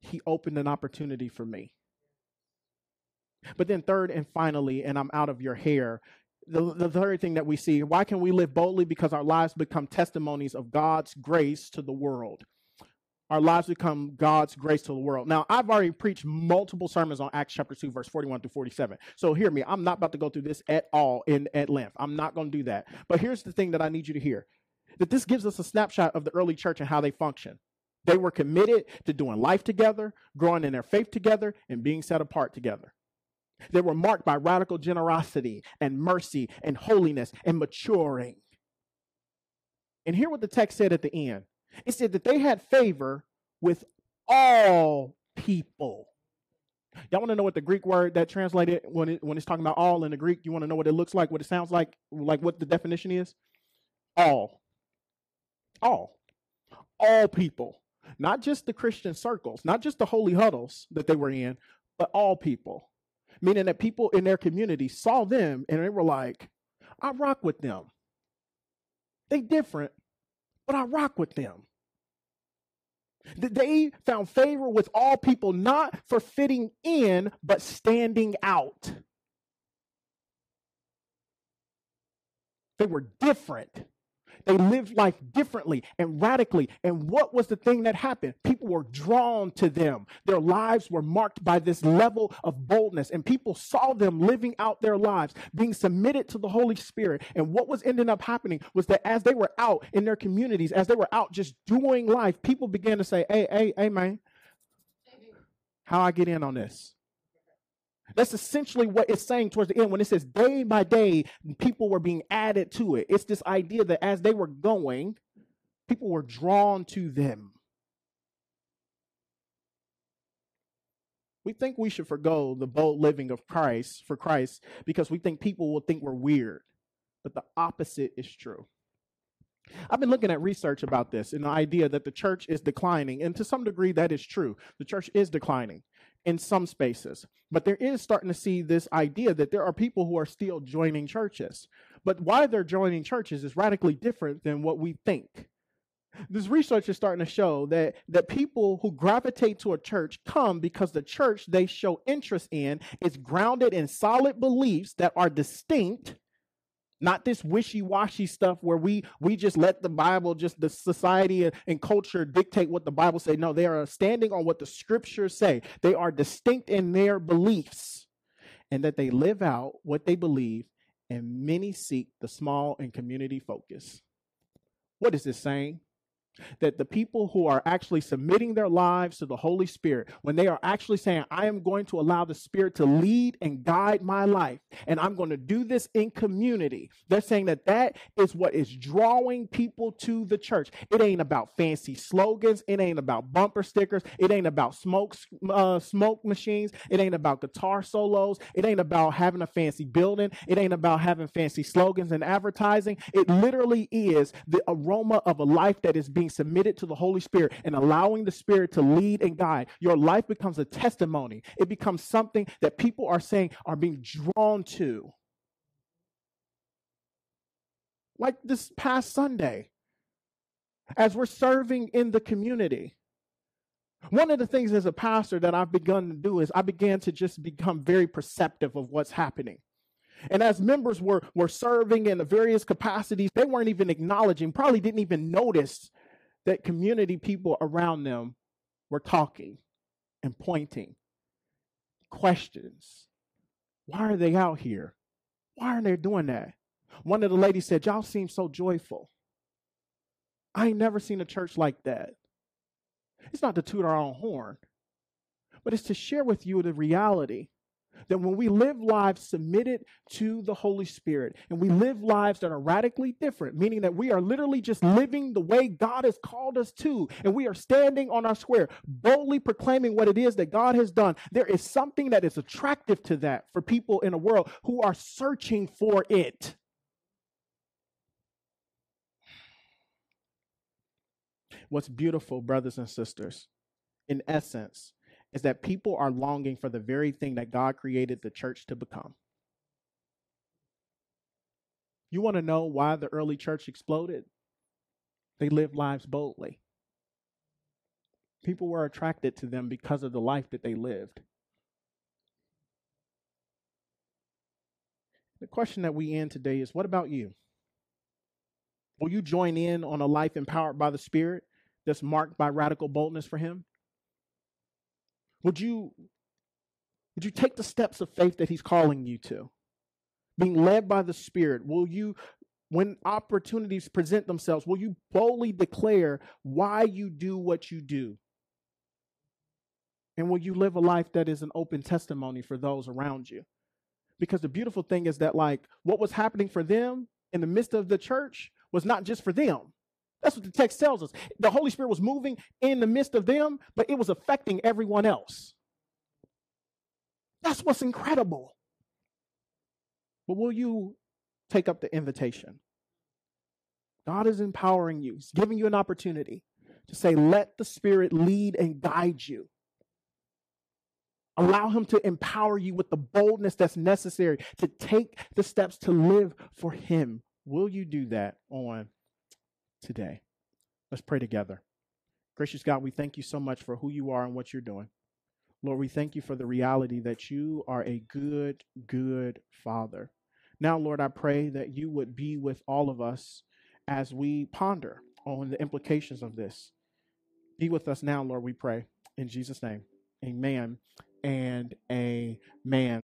[0.00, 1.72] He opened an opportunity for me.
[3.56, 6.00] But then, third and finally, and I'm out of your hair,
[6.46, 8.84] the, the third thing that we see why can we live boldly?
[8.84, 12.44] Because our lives become testimonies of God's grace to the world.
[13.30, 15.28] Our lives become God's grace to the world.
[15.28, 18.98] Now, I've already preached multiple sermons on Acts chapter 2, verse 41 through 47.
[19.14, 19.62] So hear me.
[19.64, 21.92] I'm not about to go through this at all in at length.
[21.96, 22.88] I'm not going to do that.
[23.08, 24.46] But here's the thing that I need you to hear
[24.98, 27.60] that this gives us a snapshot of the early church and how they function.
[28.04, 32.20] They were committed to doing life together, growing in their faith together, and being set
[32.20, 32.94] apart together.
[33.72, 38.36] They were marked by radical generosity and mercy and holiness and maturing.
[40.06, 41.44] And hear what the text said at the end
[41.86, 43.24] it said that they had favor
[43.60, 43.84] with
[44.28, 46.06] all people.
[47.10, 49.64] Y'all want to know what the Greek word that translated when it, when it's talking
[49.64, 50.40] about all in the Greek?
[50.44, 52.66] You want to know what it looks like, what it sounds like, like what the
[52.66, 53.34] definition is?
[54.16, 54.60] All.
[55.80, 56.16] All.
[56.98, 57.79] All people.
[58.18, 61.56] Not just the Christian circles, not just the holy huddles that they were in,
[61.98, 62.90] but all people
[63.40, 66.48] meaning that people in their community saw them and they were like,
[67.00, 67.84] I rock with them.
[69.30, 69.92] They different,
[70.66, 71.62] but I rock with them.
[73.36, 78.92] They found favor with all people, not for fitting in, but standing out.
[82.78, 83.84] They were different.
[84.46, 86.68] They lived life differently and radically.
[86.82, 88.34] And what was the thing that happened?
[88.44, 90.06] People were drawn to them.
[90.26, 94.82] Their lives were marked by this level of boldness, and people saw them living out
[94.82, 97.22] their lives, being submitted to the Holy Spirit.
[97.34, 100.72] And what was ending up happening was that as they were out in their communities,
[100.72, 104.18] as they were out just doing life, people began to say, Hey, hey, hey, man,
[105.84, 106.94] how I get in on this?
[108.14, 111.24] That's essentially what it's saying towards the end when it says day by day,
[111.58, 113.06] people were being added to it.
[113.08, 115.16] It's this idea that as they were going,
[115.88, 117.52] people were drawn to them.
[121.44, 125.40] We think we should forego the bold living of Christ for Christ because we think
[125.40, 126.62] people will think we're weird.
[127.22, 128.66] But the opposite is true.
[129.88, 133.22] I've been looking at research about this and the idea that the church is declining,
[133.22, 134.56] and to some degree that is true.
[134.78, 135.82] The church is declining
[136.24, 137.26] in some spaces.
[137.50, 140.60] But there is starting to see this idea that there are people who are still
[140.60, 141.66] joining churches.
[142.04, 145.48] But why they're joining churches is radically different than what we think.
[146.28, 150.60] This research is starting to show that, that people who gravitate to a church come
[150.60, 156.16] because the church they show interest in is grounded in solid beliefs that are distinct
[157.00, 161.54] not this wishy-washy stuff where we we just let the bible just the society and,
[161.66, 163.36] and culture dictate what the bible say.
[163.36, 165.62] No they are standing on what the scriptures say.
[165.82, 168.06] They are distinct in their beliefs
[168.70, 170.66] and that they live out what they believe
[171.08, 174.02] and many seek the small and community focus.
[174.98, 175.80] What is this saying
[176.60, 180.46] that the people who are actually submitting their lives to the Holy Spirit, when they
[180.46, 184.24] are actually saying, I am going to allow the Spirit to lead and guide my
[184.24, 188.54] life, and I'm going to do this in community, they're saying that that is what
[188.54, 190.70] is drawing people to the church.
[190.90, 195.16] It ain't about fancy slogans, it ain't about bumper stickers, it ain't about smoke,
[195.48, 200.30] uh, smoke machines, it ain't about guitar solos, it ain't about having a fancy building,
[200.46, 202.96] it ain't about having fancy slogans and advertising.
[203.12, 207.20] It literally is the aroma of a life that is being submitted to the Holy
[207.20, 211.42] Spirit and allowing the Spirit to lead and guide, your life becomes a testimony.
[211.58, 215.12] It becomes something that people are saying are being drawn to.
[218.18, 219.70] Like this past Sunday,
[220.96, 222.96] as we're serving in the community.
[224.10, 227.00] One of the things as a pastor that I've begun to do is I began
[227.00, 229.58] to just become very perceptive of what's happening.
[230.30, 234.80] And as members were, were serving in the various capacities, they weren't even acknowledging, probably
[234.80, 235.90] didn't even notice
[236.46, 238.34] that community people around them
[238.88, 239.58] were talking
[240.22, 240.94] and pointing
[242.10, 243.06] questions.
[243.86, 244.94] Why are they out here?
[245.54, 246.54] Why aren't they doing that?
[247.02, 249.10] One of the ladies said, Y'all seem so joyful.
[250.54, 252.10] I ain't never seen a church like that.
[253.32, 254.56] It's not to toot our own horn,
[255.64, 257.48] but it's to share with you the reality
[258.08, 262.50] that when we live lives submitted to the Holy Spirit and we live lives that
[262.50, 266.58] are radically different, meaning that we are literally just living the way God has called
[266.58, 270.50] us to, and we are standing on our square, boldly proclaiming what it is that
[270.50, 274.18] God has done, there is something that is attractive to that for people in a
[274.18, 276.56] world who are searching for it.
[281.68, 283.46] What's beautiful, brothers and sisters,
[284.08, 284.92] in essence,
[285.32, 288.76] is that people are longing for the very thing that God created the church to
[288.76, 289.14] become.
[292.10, 294.24] You want to know why the early church exploded?
[295.38, 296.58] They lived lives boldly.
[298.44, 301.20] People were attracted to them because of the life that they lived.
[305.40, 307.34] The question that we end today is what about you?
[308.98, 311.44] Will you join in on a life empowered by the Spirit
[311.86, 313.64] that's marked by radical boldness for Him?
[315.42, 315.92] Would you,
[317.14, 319.50] would you take the steps of faith that He's calling you to?
[320.38, 322.14] Being led by the Spirit, will you,
[322.70, 328.16] when opportunities present themselves, will you boldly declare why you do what you do?
[330.16, 333.44] And will you live a life that is an open testimony for those around you?
[334.18, 337.72] Because the beautiful thing is that, like, what was happening for them in the midst
[337.72, 339.72] of the church was not just for them.
[340.22, 341.10] That's what the text tells us.
[341.38, 345.06] The Holy Spirit was moving in the midst of them, but it was affecting everyone
[345.06, 345.54] else.
[347.42, 348.54] That's what's incredible.
[350.28, 350.96] But will you
[351.48, 352.60] take up the invitation?
[354.06, 356.42] God is empowering you, He's giving you an opportunity
[356.88, 359.48] to say, Let the Spirit lead and guide you.
[361.36, 365.92] Allow Him to empower you with the boldness that's necessary to take the steps to
[365.92, 367.22] live for Him.
[367.46, 368.88] Will you do that on
[369.80, 370.20] today?
[370.90, 371.62] Let's pray together.
[372.36, 374.88] Gracious God, we thank you so much for who you are and what you're doing.
[375.62, 380.10] Lord, we thank you for the reality that you are a good, good Father.
[380.58, 383.42] Now, Lord, I pray that you would be with all of us
[383.86, 386.72] as we ponder on the implications of this.
[387.58, 388.86] Be with us now, Lord, we pray.
[389.18, 389.82] In Jesus' name,
[390.24, 390.78] amen
[391.22, 392.28] and amen.